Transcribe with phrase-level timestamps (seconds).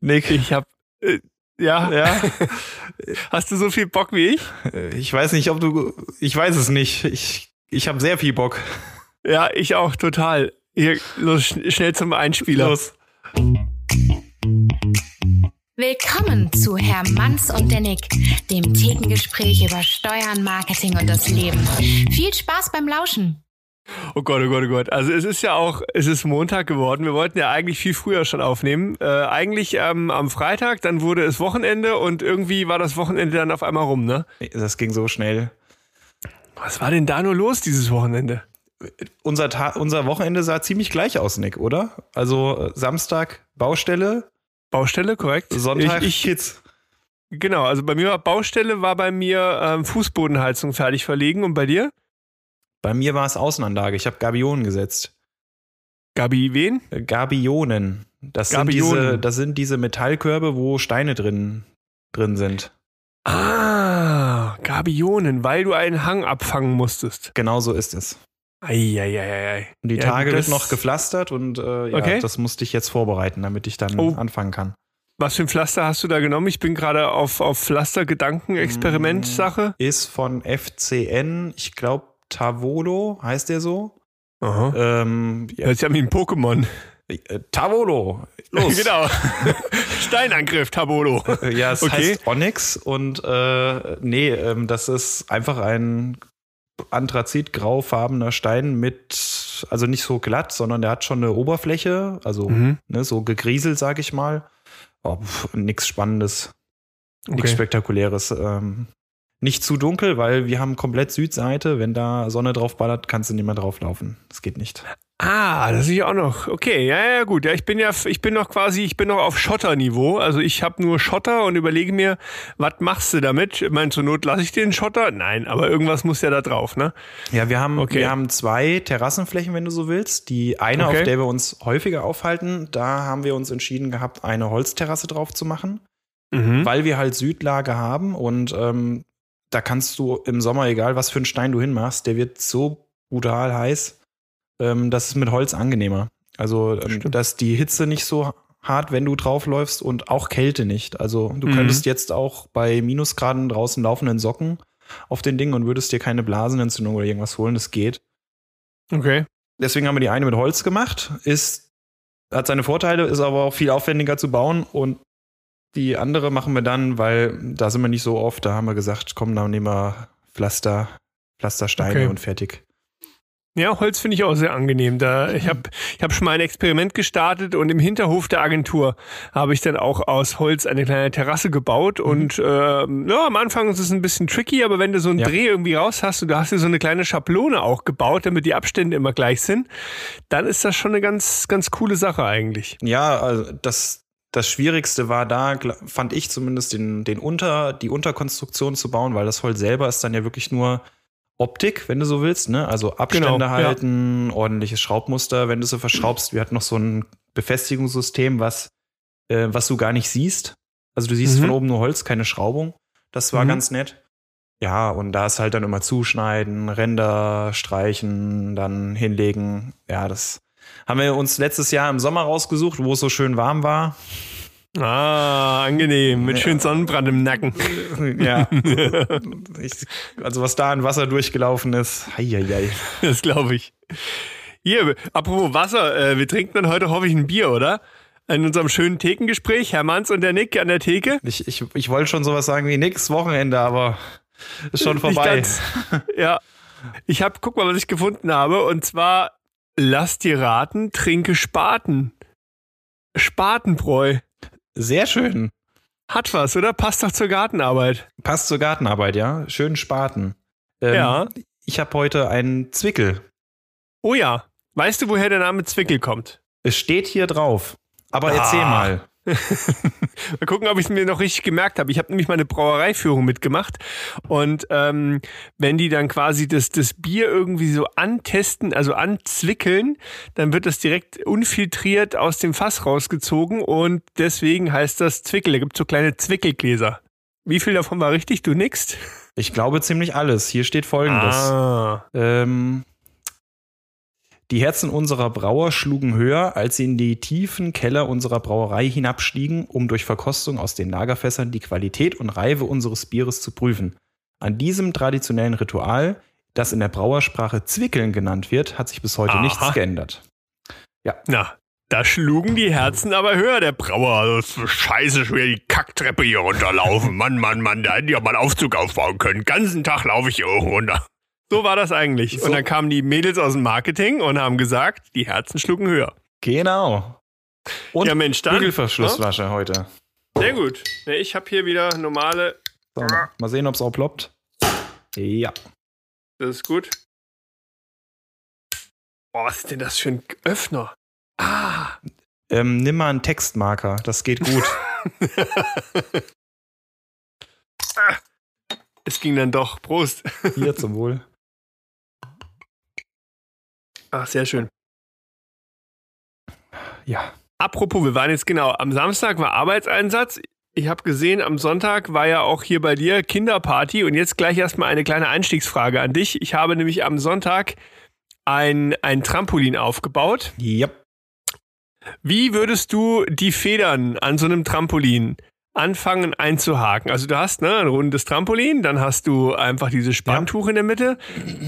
[0.00, 0.30] Nick.
[0.30, 0.66] Ich hab,
[1.00, 1.18] äh,
[1.60, 2.22] ja, Ja.
[3.30, 4.40] hast du so viel Bock wie ich?
[4.96, 5.92] Ich weiß nicht, ob du.
[6.20, 7.04] Ich weiß es nicht.
[7.04, 8.60] Ich, ich habe sehr viel Bock.
[9.26, 10.52] Ja, ich auch total.
[10.74, 12.68] Hier, los, schn- schnell zum Einspieler.
[12.68, 12.92] Los.
[15.76, 18.00] Willkommen zu Herr Manns und der Nick,
[18.50, 21.60] dem Thekengespräch über Steuern, Marketing und das Leben.
[22.10, 23.44] Viel Spaß beim Lauschen.
[24.14, 24.92] Oh Gott, oh Gott, oh Gott.
[24.92, 27.04] Also es ist ja auch, es ist Montag geworden.
[27.04, 28.96] Wir wollten ja eigentlich viel früher schon aufnehmen.
[29.00, 33.50] Äh, eigentlich ähm, am Freitag, dann wurde es Wochenende und irgendwie war das Wochenende dann
[33.50, 34.26] auf einmal rum, ne?
[34.52, 35.50] Das ging so schnell.
[36.56, 38.42] Was war denn da nur los dieses Wochenende?
[39.22, 41.90] Unser, Ta unser Wochenende sah ziemlich gleich aus, Nick, oder?
[42.14, 44.30] Also äh, Samstag Baustelle,
[44.70, 45.52] Baustelle, korrekt?
[45.52, 46.62] Sonntag Ich, ich, Kids.
[47.30, 51.66] genau, also bei mir war Baustelle, war bei mir ähm, Fußbodenheizung fertig verlegen und bei
[51.66, 51.90] dir?
[52.82, 53.96] Bei mir war es Außenanlage.
[53.96, 55.14] Ich habe Gabionen gesetzt.
[56.16, 56.80] Gabi, wen?
[56.90, 58.06] Äh, Gabionen.
[58.20, 59.00] Das sind, Gabionen.
[59.02, 61.64] diese, das sind diese Metallkörbe, wo Steine drin,
[62.12, 62.72] drin sind.
[63.24, 67.32] Ah, Gabionen, weil du einen Hang abfangen musstest.
[67.34, 68.18] Genau so ist es.
[68.60, 69.68] Eieieiei.
[69.82, 72.18] Und die Ja, Tage wird noch gepflastert und äh, ja, Okay.
[72.20, 74.14] das musste ich jetzt vorbereiten, damit ich dann Oh.
[74.16, 74.74] anfangen kann.
[75.20, 76.46] Was für ein Pflaster hast du da genommen?
[76.48, 79.74] Ich bin gerade auf, auf Pflaster-Gedanken-Experiment-Sache.
[79.78, 84.00] Ist von FCN, ich glaube Tavolo, heißt der so?
[84.40, 84.72] Aha.
[84.76, 86.64] Ähm, ja, Das ist ja wie ein Pokémon.
[87.08, 88.76] äh, Tavolo, los.
[88.82, 89.06] genau.
[90.00, 91.24] Steinangriff, Tabolo.
[91.42, 92.12] Äh, Ja, es Okay.
[92.12, 96.18] heißt Onyx und äh, nee, ähm, das ist einfach ein
[96.90, 102.78] anthrazitgraufarbener Stein mit, also nicht so glatt, sondern der hat schon eine Oberfläche, also Mhm.
[102.88, 104.48] ne, so gegrieselt, sag ich mal.
[105.02, 106.50] Oh, pf, nix Spannendes,
[107.26, 107.54] nichts Okay.
[107.54, 108.30] Spektakuläres.
[108.30, 108.86] Ähm,
[109.40, 111.78] nicht zu dunkel, weil wir haben komplett Südseite.
[111.78, 114.16] Wenn da Sonne drauf ballert, kannst du nicht mehr drauflaufen.
[114.28, 114.84] Das geht nicht.
[115.20, 116.46] Ah, das ist ja auch noch.
[116.46, 117.44] Okay, ja, ja, gut.
[117.44, 120.18] Ja, ich bin ja, ich bin noch quasi, ich bin noch auf Schotterniveau.
[120.18, 122.18] Also ich habe nur Schotter und überlege mir,
[122.56, 123.60] was machst du damit?
[123.62, 125.10] Ich meine, zur Not lasse ich den Schotter?
[125.10, 126.92] Nein, aber irgendwas muss ja da drauf, ne?
[127.32, 127.98] Ja, wir haben, Okay.
[127.98, 130.28] wir haben zwei Terrassenflächen, wenn du so willst.
[130.30, 130.98] Die eine, Okay.
[130.98, 135.32] auf der wir uns häufiger aufhalten, da haben wir uns entschieden gehabt, eine Holzterrasse drauf
[135.34, 135.80] zu machen,
[136.32, 136.64] Mhm.
[136.64, 139.04] weil wir halt Südlage haben und ähm,
[139.50, 142.86] da kannst du im Sommer, egal was für einen Stein du hinmachst, der wird so
[143.10, 144.00] brutal heiß,
[144.60, 146.08] ähm, das ist mit Holz angenehmer.
[146.36, 148.32] Also, ähm, dass die Hitze nicht so
[148.62, 151.00] hart, wenn du draufläufst und auch Kälte nicht.
[151.00, 151.52] Also, du Mhm.
[151.54, 154.58] könntest jetzt auch bei Minusgraden draußen laufenden Socken
[155.08, 157.54] auf den Ding und würdest dir keine Blasenentzündung oder irgendwas holen.
[157.54, 158.00] Das geht.
[158.92, 159.24] Okay.
[159.60, 161.12] Deswegen haben wir die eine mit Holz gemacht.
[161.24, 161.70] Ist,
[162.32, 164.64] hat seine Vorteile, ist aber auch viel aufwendiger zu bauen.
[164.64, 164.98] Und
[165.74, 168.44] die andere machen wir dann, weil da sind wir nicht so oft.
[168.44, 170.88] Da haben wir gesagt, komm, dann nehmen wir Pflaster,
[171.40, 172.06] Pflastersteine Okay.
[172.06, 172.64] und fertig.
[173.56, 174.98] Ja, Holz finde ich auch sehr angenehm.
[174.98, 175.62] Da, ich habe
[175.96, 178.94] ich hab schon mal ein Experiment gestartet und im Hinterhof der Agentur
[179.32, 181.98] habe ich dann auch aus Holz eine kleine Terrasse gebaut.
[181.98, 185.18] Und ähm, ja, am Anfang ist es ein bisschen tricky, aber wenn du so einen
[185.18, 185.26] Ja.
[185.28, 188.46] Dreh irgendwie raus hast und du hast dir so eine kleine Schablone auch gebaut, damit
[188.46, 189.66] die Abstände immer gleich sind,
[190.28, 192.78] dann ist das schon eine ganz, ganz coole Sache eigentlich.
[192.80, 198.74] Ja, also das, das Schwierigste war da, fand ich zumindest, den, den Unter, die Unterkonstruktion
[198.76, 200.82] zu bauen, weil das Holz selber ist dann ja wirklich nur
[201.38, 202.66] Optik, wenn du so willst, ne?
[202.68, 203.50] Also Abstände Genau, ja.
[203.50, 206.32] halten, ordentliches Schraubmuster, wenn du so verschraubst.
[206.34, 208.68] Wir hatten noch so ein Befestigungssystem, was,
[209.28, 210.54] äh, was du gar nicht siehst.
[210.94, 211.42] Also du siehst Mhm.
[211.42, 212.74] von oben nur Holz, keine Schraubung.
[213.12, 213.48] Das war Mhm.
[213.48, 214.02] ganz nett.
[214.60, 219.72] Ja, und da ist halt dann immer zuschneiden, Ränder streichen, dann hinlegen.
[219.88, 220.40] Ja, das
[220.88, 223.94] haben wir uns letztes Jahr im Sommer rausgesucht, wo es so schön warm war.
[224.78, 226.42] Ah, angenehm, mit Ja.
[226.44, 227.52] schön Sonnenbrand im Nacken.
[228.20, 228.48] Ja.
[229.60, 229.72] ich,
[230.22, 232.06] also was da an Wasser durchgelaufen ist.
[232.16, 232.70] Heieiei.
[233.02, 233.72] Das glaube ich.
[234.62, 237.80] Hier, apropos Wasser, äh, wir trinken dann heute hoffe ich ein Bier, oder?
[238.28, 241.18] In unserem schönen Thekengespräch, Herr Manns und der Nick an der Theke.
[241.22, 243.96] Ich, ich, ich wollte schon sowas sagen wie nix Wochenende, aber
[244.70, 245.42] ist schon vorbei.
[246.16, 246.38] Ja.
[247.06, 248.62] Ich habe, guck mal, was ich gefunden habe.
[248.64, 249.37] Und zwar,
[249.78, 252.12] lass dir raten, trinke Spaten.
[253.16, 254.18] Spatenbräu.
[254.74, 255.50] Sehr schön.
[256.10, 256.72] Hat was, oder?
[256.72, 258.08] Passt doch zur Gartenarbeit.
[258.22, 259.48] Passt zur Gartenarbeit, ja.
[259.48, 260.34] Schön Spaten.
[260.80, 261.28] Ähm, Ja.
[261.66, 263.20] Ich habe heute einen Zwickel.
[264.02, 264.44] Oh ja.
[264.74, 266.40] Weißt du, woher der Name Zwickel kommt?
[266.62, 267.76] Es steht hier drauf.
[268.10, 268.36] Aber Ah.
[268.36, 269.06] erzähl mal.
[270.40, 271.90] Mal gucken, ob ich es mir noch richtig gemerkt habe.
[271.90, 273.78] Ich habe nämlich meine Brauereiführung mitgemacht.
[274.26, 275.20] Und ähm,
[275.58, 279.96] wenn die dann quasi das, das Bier irgendwie so antesten, also anzwickeln,
[280.34, 283.62] dann wird das direkt unfiltriert aus dem Fass rausgezogen.
[283.62, 285.52] Und deswegen heißt das Zwickel.
[285.52, 287.00] Da gibt es so kleine Zwickelgläser.
[287.44, 288.42] Wie viel davon war richtig?
[288.42, 288.98] Du nickst?
[289.34, 290.48] Ich glaube ziemlich alles.
[290.48, 291.34] Hier steht folgendes.
[291.34, 292.04] Ah.
[292.12, 292.84] Ähm,
[294.50, 299.66] Die Herzen unserer Brauer schlugen höher, als sie in die tiefen Keller unserer Brauerei hinabstiegen,
[299.66, 303.96] um durch Verkostung aus den Lagerfässern die Qualität und Reife unseres Bieres zu prüfen.
[304.40, 306.22] An diesem traditionellen Ritual,
[306.54, 309.42] das in der Brauersprache Zwickeln genannt wird, hat sich bis heute Aha.
[309.42, 310.22] nichts geändert.
[311.26, 311.54] Na,
[311.90, 313.60] da schlugen die Herzen aber höher.
[313.60, 317.14] Der Brauer, das ist so scheiße schwer die Kacktreppe hier runterlaufen.
[317.14, 319.40] Mann, Mann, Mann, da hätten die ja mal einen Aufzug aufbauen können.
[319.40, 321.06] Den ganzen Tag laufe ich hier hoch runter.
[321.50, 322.38] So war das eigentlich.
[322.40, 322.46] So.
[322.46, 326.14] Und dann kamen die Mädels aus dem Marketing und haben gesagt, die Herzen schlugen höher.
[326.40, 327.20] Genau.
[327.92, 328.54] Und ja, Mensch, dann.
[328.54, 329.72] Bügelverschlusswasche heute.
[330.36, 330.84] Ja, Sehr gut.
[331.06, 332.60] Ne, Ich habe hier wieder normale.
[332.94, 333.06] So,
[333.38, 334.32] mal sehen, ob es auch ploppt.
[335.16, 335.52] Ja.
[336.38, 336.90] Das ist gut.
[339.32, 340.94] Boah, was ist denn das für ein Öffner?
[341.38, 341.98] Ah.
[342.50, 344.64] Ähm, nimm mal einen Textmarker, das geht gut.
[349.04, 349.80] Es ging dann doch.
[349.80, 350.22] Prost.
[350.54, 351.24] Hier zum Wohl.
[354.10, 354.68] Ach, sehr schön.
[357.04, 357.32] Ja.
[357.58, 360.40] Apropos, wir waren jetzt genau, am Samstag war Arbeitseinsatz.
[360.74, 364.56] Ich habe gesehen, am Sonntag war ja auch hier bei dir Kinderparty und jetzt gleich
[364.58, 366.40] erstmal eine kleine Einstiegsfrage an dich.
[366.40, 367.74] Ich habe nämlich am Sonntag
[368.44, 370.52] ein, ein Trampolin aufgebaut.
[370.56, 370.88] Ja.
[372.22, 375.36] Wie würdest du die Federn an so einem Trampolin
[375.78, 377.10] anfangen einzuhaken?
[377.10, 380.84] Also du hast ne, ein rundes Trampolin, dann hast du einfach dieses Spanntuch in der
[380.84, 381.16] Mitte.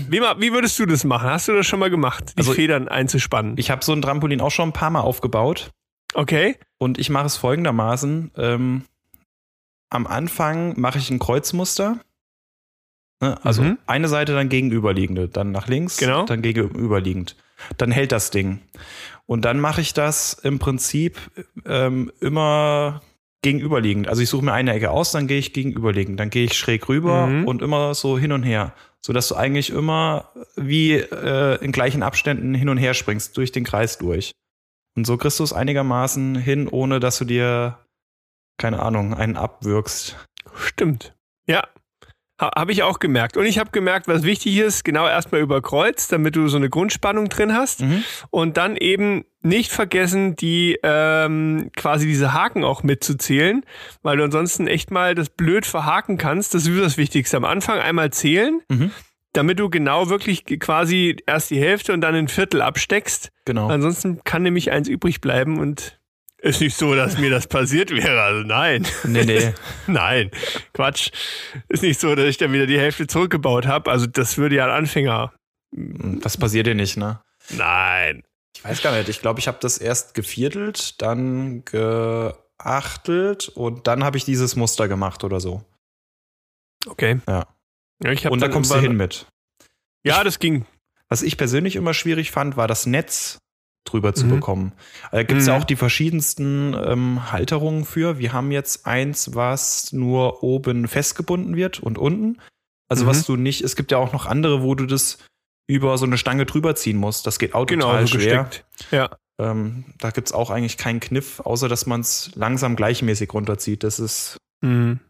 [0.09, 1.31] Wie, wie würdest du das machen?
[1.31, 3.55] Hast du das schon mal gemacht, die Also- Federn einzuspannen?
[3.57, 5.71] Ich habe so ein Trampolin auch schon ein paar Mal aufgebaut.
[6.15, 6.57] Okay.
[6.79, 8.33] Und ich mache es folgendermaßen.
[8.37, 8.83] Ähm,
[9.91, 11.99] am Anfang mache ich ein Kreuzmuster.
[13.23, 13.79] Ne, Also Mhm.
[13.87, 16.25] eine Seite dann gegenüberliegende, dann nach links, Genau.
[16.25, 17.37] dann gegenüberliegend.
[17.77, 18.61] Dann hält das Ding.
[19.27, 21.19] Und dann mache ich das im Prinzip
[21.67, 23.03] ähm, immer
[23.43, 24.09] gegenüberliegend.
[24.09, 26.21] Also ich suche mir eine Ecke aus, dann gehe ich gegenüberliegend.
[26.21, 27.45] Dann gehe ich schräg rüber Mhm.
[27.47, 28.75] und immer so hin und her.
[29.01, 33.65] Sodass du eigentlich immer wie äh, in gleichen Abständen hin und her springst, durch den
[33.65, 34.33] Kreis durch.
[34.97, 37.79] Und so kriegst du es einigermaßen hin, ohne dass du dir,
[38.59, 40.17] keine Ahnung, einen abwürgst.
[40.55, 41.15] Stimmt.
[41.47, 41.67] Ja.
[42.41, 43.37] Ha, habe ich auch gemerkt.
[43.37, 46.71] Und ich habe gemerkt, was wichtig ist, genau erstmal über Kreuz, damit du so eine
[46.71, 47.83] Grundspannung drin hast.
[47.83, 48.03] Mhm.
[48.31, 53.63] Und dann eben nicht vergessen, die ähm, quasi diese Haken auch mitzuzählen,
[54.03, 56.55] weil du ansonsten echt mal das blöd verhaken kannst.
[56.55, 57.37] Das ist das Wichtigste.
[57.37, 58.91] Am Anfang einmal zählen, Mhm.
[59.35, 63.31] damit du genau wirklich quasi erst die Hälfte und dann ein Viertel absteckst.
[63.45, 63.69] Genau.
[63.69, 66.00] Ansonsten kann nämlich eins übrig bleiben und
[66.43, 68.23] ist nicht so, dass mir das passiert wäre.
[68.23, 68.87] Also nein.
[69.05, 69.53] Nee, nee.
[69.87, 70.31] Nein,
[70.73, 71.11] Quatsch.
[71.69, 73.91] Ist nicht so, dass ich dann wieder die Hälfte zurückgebaut habe.
[73.91, 75.33] Also das würde ja ein Anfänger.
[75.73, 77.21] Das passiert dir nicht, ne?
[77.51, 78.23] Nein.
[78.57, 79.09] Ich weiß gar nicht.
[79.09, 84.89] Ich glaube, ich habe das erst geviertelt, dann geachtelt und dann habe ich dieses Muster
[84.89, 85.65] gemacht oder so.
[86.87, 87.21] Okay.
[87.29, 87.47] Ja.
[88.03, 89.27] ja ich Und da kommst du hin mit.
[90.05, 90.67] Ja, das ging.
[91.09, 93.39] Was ich persönlich immer schwierig fand, war das Netz
[93.85, 94.31] drüber zu Mhm.
[94.31, 94.73] bekommen.
[95.11, 95.63] Da gibt es ja Mhm.
[95.63, 98.19] auch die verschiedensten ähm, Halterungen für.
[98.19, 102.39] Wir haben jetzt eins, was nur oben festgebunden wird und unten.
[102.89, 103.09] Also Mhm.
[103.09, 105.19] was du nicht, es gibt ja auch noch andere, wo du das
[105.69, 107.27] über so eine Stange drüber ziehen musst.
[107.27, 108.45] Das geht auch Genau, total so schwer.
[108.45, 108.67] gesteckt.
[108.91, 109.11] Ja.
[109.41, 113.85] Ähm, da gibt es auch eigentlich keinen Kniff, außer dass man es langsam gleichmäßig runterzieht.
[113.85, 115.01] Das ist, Mhm.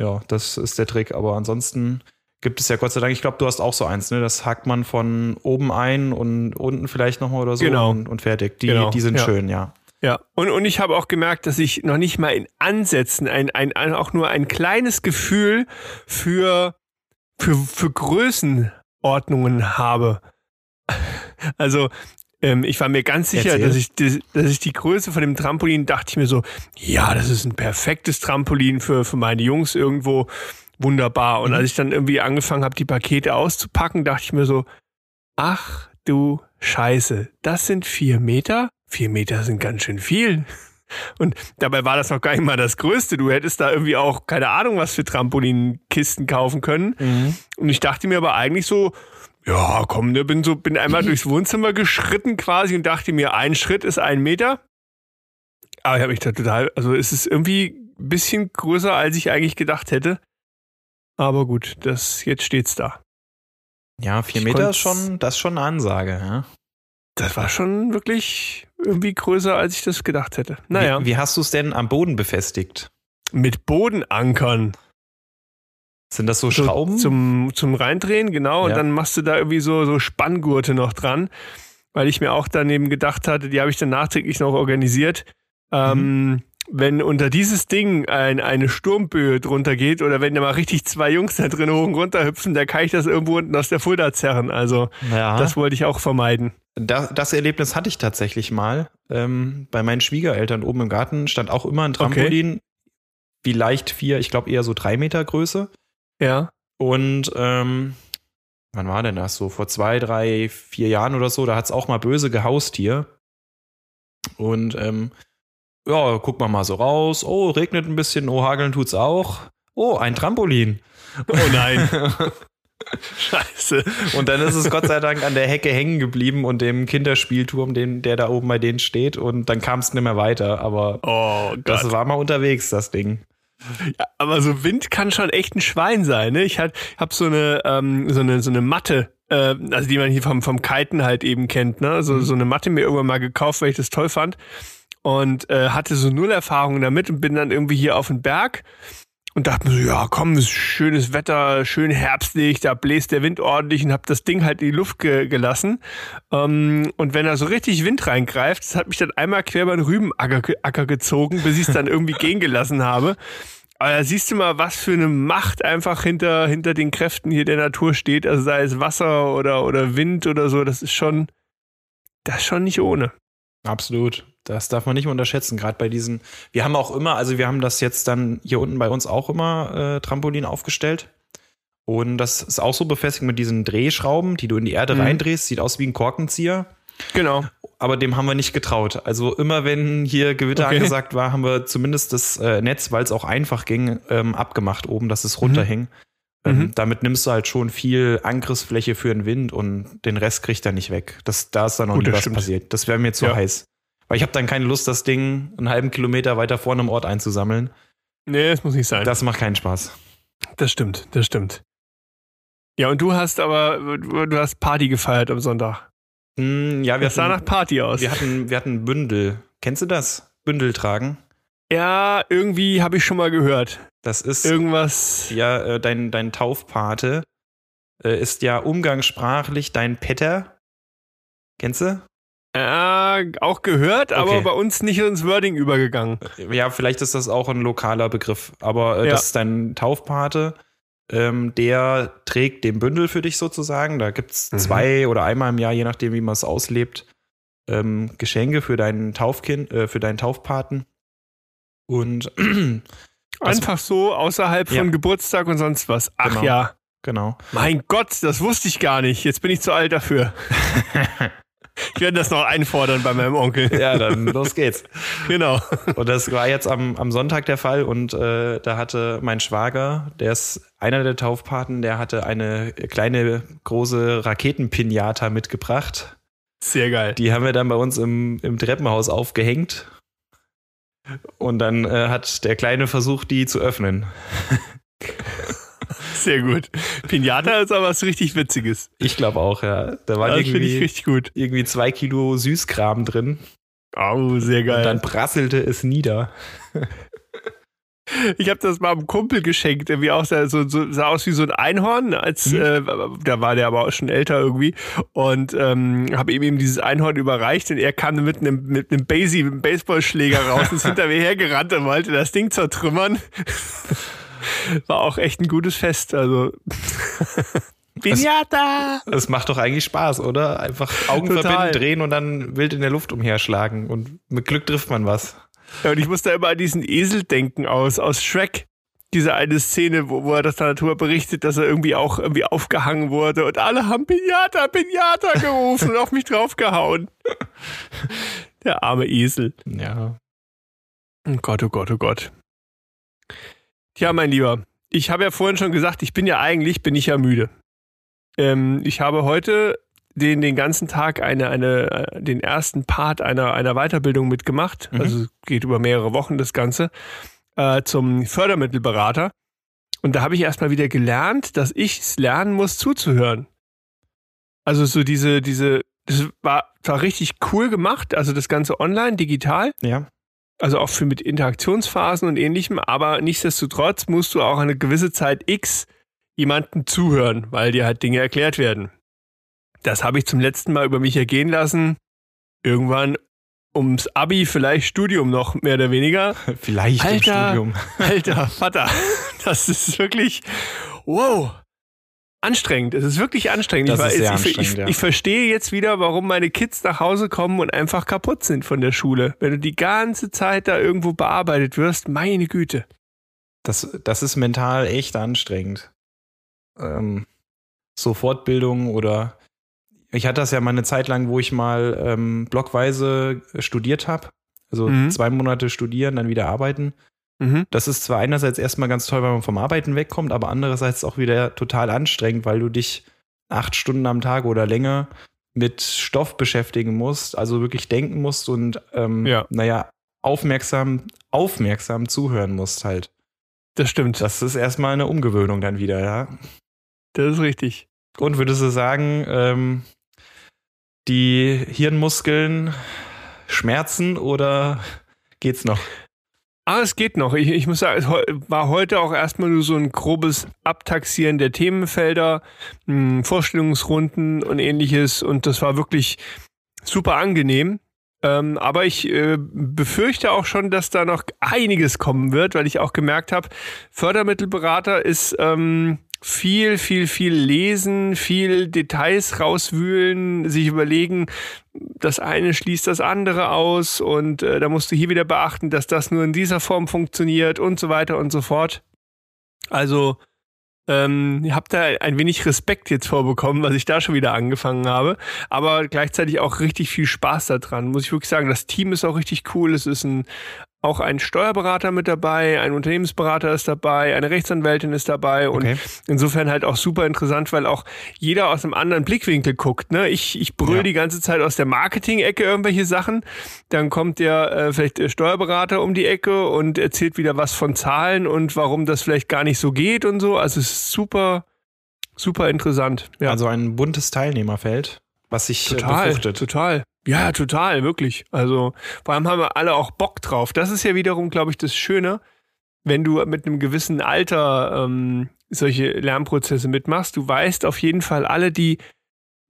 [0.00, 1.12] ja, das ist der Trick.
[1.14, 2.00] Aber ansonsten
[2.40, 4.20] gibt es ja Gott sei Dank, ich glaube, du hast auch so eins, ne?
[4.20, 7.90] Das hakt man von oben ein und unten vielleicht nochmal oder so Genau.
[7.90, 8.58] und, und fertig.
[8.60, 9.24] Die, Genau, die sind ja.
[9.24, 9.74] schön, ja.
[10.00, 10.20] Ja.
[10.34, 13.72] Und, und ich habe auch gemerkt, dass ich noch nicht mal in Ansätzen ein, ein,
[13.74, 15.66] ein auch nur ein kleines Gefühl
[16.06, 16.76] für,
[17.40, 20.20] für, für Größenordnungen habe.
[21.56, 21.88] Also,
[22.42, 23.66] ähm, ich war mir ganz sicher, Erzähl.
[23.68, 26.42] dass ich, die- dass ich die Größe von dem Trampolin dachte ich mir so,
[26.76, 30.26] ja, das ist ein perfektes Trampolin für, für meine Jungs irgendwo.
[30.78, 31.40] Wunderbar.
[31.42, 31.56] Und Mhm.
[31.56, 34.64] als ich dann irgendwie angefangen habe, die Pakete auszupacken, dachte ich mir so,
[35.36, 38.68] ach du Scheiße, das sind vier Meter?
[38.88, 40.44] Vier Meter sind ganz schön viel.
[41.18, 43.18] Und dabei war das noch gar nicht mal das Größte.
[43.18, 47.36] Du hättest da irgendwie auch, keine Ahnung, was für Trampolinkisten kaufen können.
[47.58, 48.92] Und ich dachte mir aber eigentlich so,
[49.44, 53.54] ja, komm, ne, bin so, bin einmal durchs Wohnzimmer geschritten quasi und dachte mir, ein
[53.54, 54.60] Schritt ist ein Meter.
[55.82, 59.30] Aber ich habe mich da total, also es ist irgendwie ein bisschen größer, als ich
[59.30, 60.20] eigentlich gedacht hätte.
[61.18, 63.00] Aber gut, das, jetzt steht's da.
[64.00, 66.44] Ja, vier Ich Meter ist schon, das ist schon eine Ansage, ja.
[67.16, 70.56] Das war schon wirklich irgendwie größer, als ich das gedacht hätte.
[70.68, 72.88] Naja, Wie, wie hast du es denn am Boden befestigt?
[73.30, 74.72] mit Bodenankern.
[76.14, 76.96] Sind das so So Schrauben?
[76.96, 78.64] Zum, zum Reindrehen, genau.
[78.64, 78.76] Und Ja.
[78.76, 81.28] dann machst du da irgendwie so, so Spanngurte noch dran,
[81.92, 85.26] weil ich mir auch daneben gedacht hatte, die habe ich dann nachträglich noch organisiert.
[85.72, 90.84] Ähm, wenn unter dieses Ding ein, eine Sturmböe drunter geht oder wenn da mal richtig
[90.84, 93.68] zwei Jungs da drin hoch und runter hüpfen, da kann ich das irgendwo unten aus
[93.68, 94.50] der Fulda zerren.
[94.50, 96.52] Also ja, das wollte ich auch vermeiden.
[96.74, 98.90] das, das Erlebnis hatte ich tatsächlich mal.
[99.10, 102.62] Ähm, bei meinen Schwiegereltern oben im Garten stand auch immer ein Trampolin, okay.
[103.42, 105.70] vielleicht vier, ich glaube eher so drei Meter Größe.
[106.20, 106.50] Ja.
[106.78, 107.94] Und ähm,
[108.72, 109.36] wann war denn das?
[109.36, 112.76] So vor zwei, drei, vier Jahren oder so, da hat es auch mal böse gehaust
[112.76, 113.06] hier.
[114.36, 115.10] Und ähm,
[115.88, 117.24] ja, guck mal mal so raus.
[117.24, 119.40] Oh, regnet ein bisschen, oh, hageln tut's auch.
[119.74, 120.80] Oh, ein Trampolin.
[121.28, 121.88] Oh nein.
[123.18, 123.84] Scheiße.
[124.16, 127.74] Und dann ist es Gott sei Dank an der Hecke hängen geblieben und dem Kinderspielturm,
[127.74, 129.16] den, der da oben bei denen steht.
[129.16, 130.60] Und dann kam es nicht mehr weiter.
[130.60, 133.20] Aber oh, das war mal unterwegs, das Ding.
[133.98, 136.34] Ja, aber so Wind kann schon echt ein Schwein sein.
[136.34, 136.44] Ne?
[136.44, 140.10] Ich hab, hab so eine ähm, so eine so eine Matte, äh, also die man
[140.10, 141.80] hier vom vom Kiten halt eben kennt.
[141.80, 142.22] Ne, so mhm.
[142.22, 144.36] so eine Matte mir irgendwann mal gekauft, weil ich das toll fand
[145.08, 148.62] und äh, hatte so null Erfahrung damit und bin dann irgendwie hier auf den Berg
[149.32, 153.40] und dachte mir so, ja, komm, ist schönes Wetter, schön herbstlich, da bläst der Wind
[153.40, 155.82] ordentlich und hab das Ding halt in die Luft ge gelassen.
[156.30, 159.76] Ähm, und wenn da so richtig Wind reingreift, das hat mich dann einmal quer über
[159.76, 163.16] den Rübenacker Acker gezogen, bis ich es dann irgendwie gehen gelassen habe.
[163.78, 167.46] Aber da siehst du mal, was für eine Macht einfach hinter, hinter den Kräften hier
[167.46, 168.26] der Natur steht.
[168.26, 171.28] Also sei es Wasser oder, oder Wind oder so, das ist schon,
[172.24, 173.10] das ist schon nicht ohne.
[173.66, 174.26] Absolut.
[174.48, 176.20] Das darf man nicht unterschätzen, gerade bei diesen.
[176.52, 179.28] Wir haben auch immer, also wir haben das jetzt dann hier unten bei uns auch
[179.28, 181.08] immer äh, Trampolin aufgestellt.
[181.84, 185.02] Und das ist auch so befestigt mit diesen Drehschrauben, die du in die Erde mhm.
[185.02, 185.46] reindrehst.
[185.46, 186.66] Sieht aus wie ein Korkenzieher.
[187.14, 187.44] Genau.
[187.78, 189.02] Aber dem haben wir nicht getraut.
[189.06, 190.76] Also immer wenn hier Gewitter okay.
[190.76, 194.88] angesagt war, haben wir zumindest das äh, Netz, weil es auch einfach ging, ähm, abgemacht
[194.88, 195.80] oben, dass es runterhing.
[195.80, 195.88] Mhm.
[196.44, 196.74] Ähm, mhm.
[196.74, 200.72] Damit nimmst du halt schon viel Angriffsfläche für den Wind und den Rest kriegt er
[200.72, 201.18] nicht weg.
[201.24, 202.36] Das, da ist dann noch Gut, nie was stimmt.
[202.36, 202.72] passiert.
[202.72, 203.36] Das wäre mir zu ja.
[203.36, 203.64] heiß.
[204.08, 207.04] Weil ich habe dann keine Lust, das Ding einen halben Kilometer weiter vorne im Ort
[207.04, 207.70] einzusammeln.
[208.26, 209.04] Nee, das muss nicht sein.
[209.04, 209.92] Das macht keinen Spaß.
[210.56, 211.62] Das stimmt, das stimmt.
[212.78, 215.90] Ja, und du hast aber, du hast Party gefeiert am Sonntag.
[216.36, 218.00] Mm, ja, wir das sah nach Party aus.
[218.00, 219.42] Wir hatten, wir hatten Bündel.
[219.60, 220.32] Kennst du das?
[220.44, 221.18] Bündel tragen?
[221.70, 223.80] Ja, irgendwie habe ich schon mal gehört.
[224.02, 225.30] Das ist irgendwas.
[225.30, 227.24] Ja, äh, dein, dein Taufpate
[228.04, 230.56] äh, ist ja umgangssprachlich dein Petter.
[231.58, 232.00] Kennst du?
[232.56, 234.20] Ja, auch gehört, okay.
[234.20, 236.18] aber bei uns nicht ins Wording übergegangen.
[236.50, 239.10] Ja, vielleicht ist das auch ein lokaler Begriff, aber äh, ja.
[239.12, 240.54] das ist dein Taufpate.
[241.10, 243.98] Ähm, der trägt den Bündel für dich sozusagen.
[243.98, 244.58] Da gibt es mhm.
[244.58, 247.06] zwei oder einmal im Jahr, je nachdem, wie man es auslebt,
[247.68, 250.84] ähm, Geschenke für deinen Taufkind, äh, für deinen Taufpaten.
[251.86, 252.32] Und
[253.40, 254.80] einfach so außerhalb ja.
[254.80, 256.12] von Geburtstag und sonst was.
[256.16, 256.44] Ach genau.
[256.44, 256.74] ja.
[257.02, 257.38] Genau.
[257.52, 259.22] Mein Gott, das wusste ich gar nicht.
[259.22, 260.34] Jetzt bin ich zu alt dafür.
[261.94, 263.72] Ich werde das noch einfordern bei meinem Onkel.
[263.78, 264.84] Ja, dann los geht's.
[265.26, 265.60] Genau.
[265.94, 270.12] Und das war jetzt am, am Sonntag der Fall und äh, da hatte mein Schwager,
[270.18, 276.16] der ist einer der Taufpaten, der hatte eine kleine große Raketenpinata mitgebracht.
[276.62, 277.14] Sehr geil.
[277.14, 279.86] Die haben wir dann bei uns im, im Treppenhaus aufgehängt.
[281.38, 284.06] Und dann äh, hat der Kleine versucht, die zu öffnen.
[286.18, 286.70] Sehr gut.
[287.06, 288.90] Pinata ist aber was richtig Witziges.
[288.98, 289.96] Ich glaube auch, ja.
[290.06, 291.30] Da waren das irgendwie, ich richtig gut.
[291.34, 293.38] irgendwie zwei Kilo Süßkram drin.
[293.96, 294.78] Oh, sehr geil.
[294.78, 296.30] Und dann prasselte es nieder.
[298.38, 301.42] Ich habe das mal einem Kumpel geschenkt, irgendwie auch so, so, sah aus wie so
[301.42, 302.62] ein Einhorn, als mhm.
[302.62, 302.82] äh,
[303.22, 304.74] da war der aber auch schon älter irgendwie
[305.12, 309.04] und ähm, habe ihm eben dieses Einhorn überreicht und er kam mit einem mit einem
[309.04, 313.18] Basie, mit einem Baseballschläger raus und ist hinter mir hergerannt und wollte das Ding zertrümmern.
[314.86, 316.14] War auch echt ein gutes Fest.
[316.14, 316.52] Also.
[318.00, 319.00] Pinata!
[319.06, 320.60] Es, es macht doch eigentlich Spaß, oder?
[320.60, 321.42] Einfach Augen Total.
[321.42, 323.88] verbinden, drehen und dann wild in der Luft umherschlagen.
[323.88, 325.36] Und mit Glück trifft man was.
[325.84, 328.66] Ja, und ich muss da immer an diesen Esel denken aus, aus Shrek.
[329.14, 332.44] Diese eine Szene, wo, wo er das der Natur berichtet, dass er irgendwie auch irgendwie
[332.44, 337.10] aufgehangen wurde und alle haben Pinata, Pinata gerufen und auf mich draufgehauen.
[338.64, 339.54] Der arme Esel.
[339.64, 340.18] Ja.
[341.26, 342.32] Oh Gott, oh Gott, oh Gott.
[343.98, 347.06] Ja, mein Lieber, ich habe ja vorhin schon gesagt, ich bin ja eigentlich, bin ich
[347.06, 347.50] ja müde.
[348.36, 349.76] Ähm, ich habe heute
[350.14, 354.88] den, den ganzen Tag eine, eine, äh, den ersten Part einer, einer Weiterbildung mitgemacht.
[354.92, 355.00] Mhm.
[355.00, 356.90] Also geht über mehrere Wochen das Ganze,
[357.56, 359.32] äh, zum Fördermittelberater.
[360.02, 363.48] Und da habe ich erstmal wieder gelernt, dass ich es lernen muss, zuzuhören.
[364.64, 369.72] Also so diese, diese, das war, war richtig cool gemacht, also das Ganze online, digital.
[369.82, 370.06] Ja
[370.60, 375.44] also auch für mit Interaktionsphasen und ähnlichem, aber nichtsdestotrotz musst du auch eine gewisse Zeit
[375.46, 375.86] X
[376.36, 378.90] jemanden zuhören, weil dir halt Dinge erklärt werden.
[379.82, 381.96] Das habe ich zum letzten Mal über mich ergehen lassen.
[382.64, 383.16] Irgendwann
[383.74, 386.34] ums Abi, vielleicht Studium noch, mehr oder weniger.
[386.60, 387.74] Vielleicht Alter, im Studium.
[387.98, 388.90] Alter, Vater,
[389.44, 390.42] das ist wirklich,
[391.06, 391.52] wow.
[392.40, 392.94] Anstrengend.
[392.94, 393.90] Es ist wirklich anstrengend.
[393.90, 394.88] Das ich, ist sehr ich, anstrengend, ich, ja.
[394.88, 398.80] ich verstehe jetzt wieder, warum meine Kids nach Hause kommen und einfach kaputt sind von
[398.80, 399.36] der Schule.
[399.40, 402.86] Wenn du die ganze Zeit da irgendwo bearbeitet wirst, meine Güte.
[403.64, 405.92] Das, das ist mental echt anstrengend.
[406.78, 407.26] Ähm,
[407.98, 409.36] so Fortbildung oder
[410.10, 414.28] ich hatte das ja mal eine Zeit lang, wo ich mal ähm, blockweise studiert habe.
[414.70, 415.10] Also Mhm.
[415.10, 416.94] zwei Monate studieren, dann wieder arbeiten.
[417.38, 417.66] Mhm.
[417.70, 421.18] Das ist zwar einerseits erstmal ganz toll, weil man vom Arbeiten wegkommt, aber andererseits auch
[421.18, 423.04] wieder total anstrengend, weil du dich
[423.48, 425.08] acht Stunden am Tag oder länger
[425.54, 429.46] mit Stoff beschäftigen musst, also wirklich denken musst und ähm, Ja.
[429.50, 429.90] naja,
[430.22, 433.10] aufmerksam, aufmerksam zuhören musst halt.
[433.74, 434.20] Das stimmt.
[434.20, 436.28] Das ist erstmal eine Umgewöhnung dann wieder, ja.
[437.14, 437.86] Das ist richtig.
[438.18, 439.82] Und würdest du sagen, ähm,
[441.06, 442.74] die Hirnmuskeln
[443.46, 444.80] schmerzen oder
[445.40, 445.78] geht's noch?
[446.68, 447.32] Aber es geht noch.
[447.32, 448.06] Ich, ich muss sagen, es
[448.50, 452.42] war heute auch erstmal nur so ein grobes Abtaxieren der Themenfelder,
[452.84, 455.22] mh, Vorstellungsrunden und ähnliches.
[455.22, 456.18] Und das war wirklich
[456.84, 457.80] super angenehm.
[458.22, 462.80] Ähm, aber ich äh, befürchte auch schon, dass da noch einiges kommen wird, weil ich
[462.80, 463.48] auch gemerkt habe,
[463.90, 471.26] Fördermittelberater ist ähm, viel, viel, viel lesen, viel Details rauswühlen, sich überlegen,
[471.72, 475.86] das eine schließt das andere aus und äh, da musst du hier wieder beachten, dass
[475.86, 478.82] das nur in dieser Form funktioniert und so weiter und so fort.
[479.70, 480.16] Also
[480.88, 485.18] ähm, habe da ein wenig Respekt jetzt vorbekommen, was ich da schon wieder angefangen habe,
[485.50, 487.88] aber gleichzeitig auch richtig viel Spaß daran.
[487.88, 489.74] Muss ich wirklich sagen, das Team ist auch richtig cool.
[489.74, 490.24] Es ist ein
[490.80, 495.76] auch ein Steuerberater mit dabei, ein Unternehmensberater ist dabei, eine Rechtsanwältin ist dabei und Okay.
[496.06, 497.84] insofern halt auch super interessant, weil auch
[498.18, 499.90] jeder aus einem anderen Blickwinkel guckt.
[499.90, 500.08] Ne?
[500.08, 500.82] Ich, ich brüll Ja.
[500.84, 503.24] die ganze Zeit aus der Marketing-Ecke irgendwelche Sachen,
[503.70, 507.74] dann kommt der äh, vielleicht der Steuerberater um die Ecke und erzählt wieder was von
[507.74, 510.38] Zahlen und warum das vielleicht gar nicht so geht und so.
[510.38, 511.44] Also es ist super,
[512.14, 513.10] super interessant.
[513.18, 513.30] Ja.
[513.30, 516.36] Also ein buntes Teilnehmerfeld, was sich äh, Total, befruchtet.
[516.38, 516.84] total.
[517.08, 518.26] Ja, total, wirklich.
[518.32, 520.52] Also vor allem haben wir alle auch Bock drauf.
[520.52, 522.20] Das ist ja wiederum, glaube ich, das Schöne,
[522.84, 527.16] wenn du mit einem gewissen Alter ähm, solche Lernprozesse mitmachst.
[527.16, 528.76] Du weißt auf jeden Fall alle, die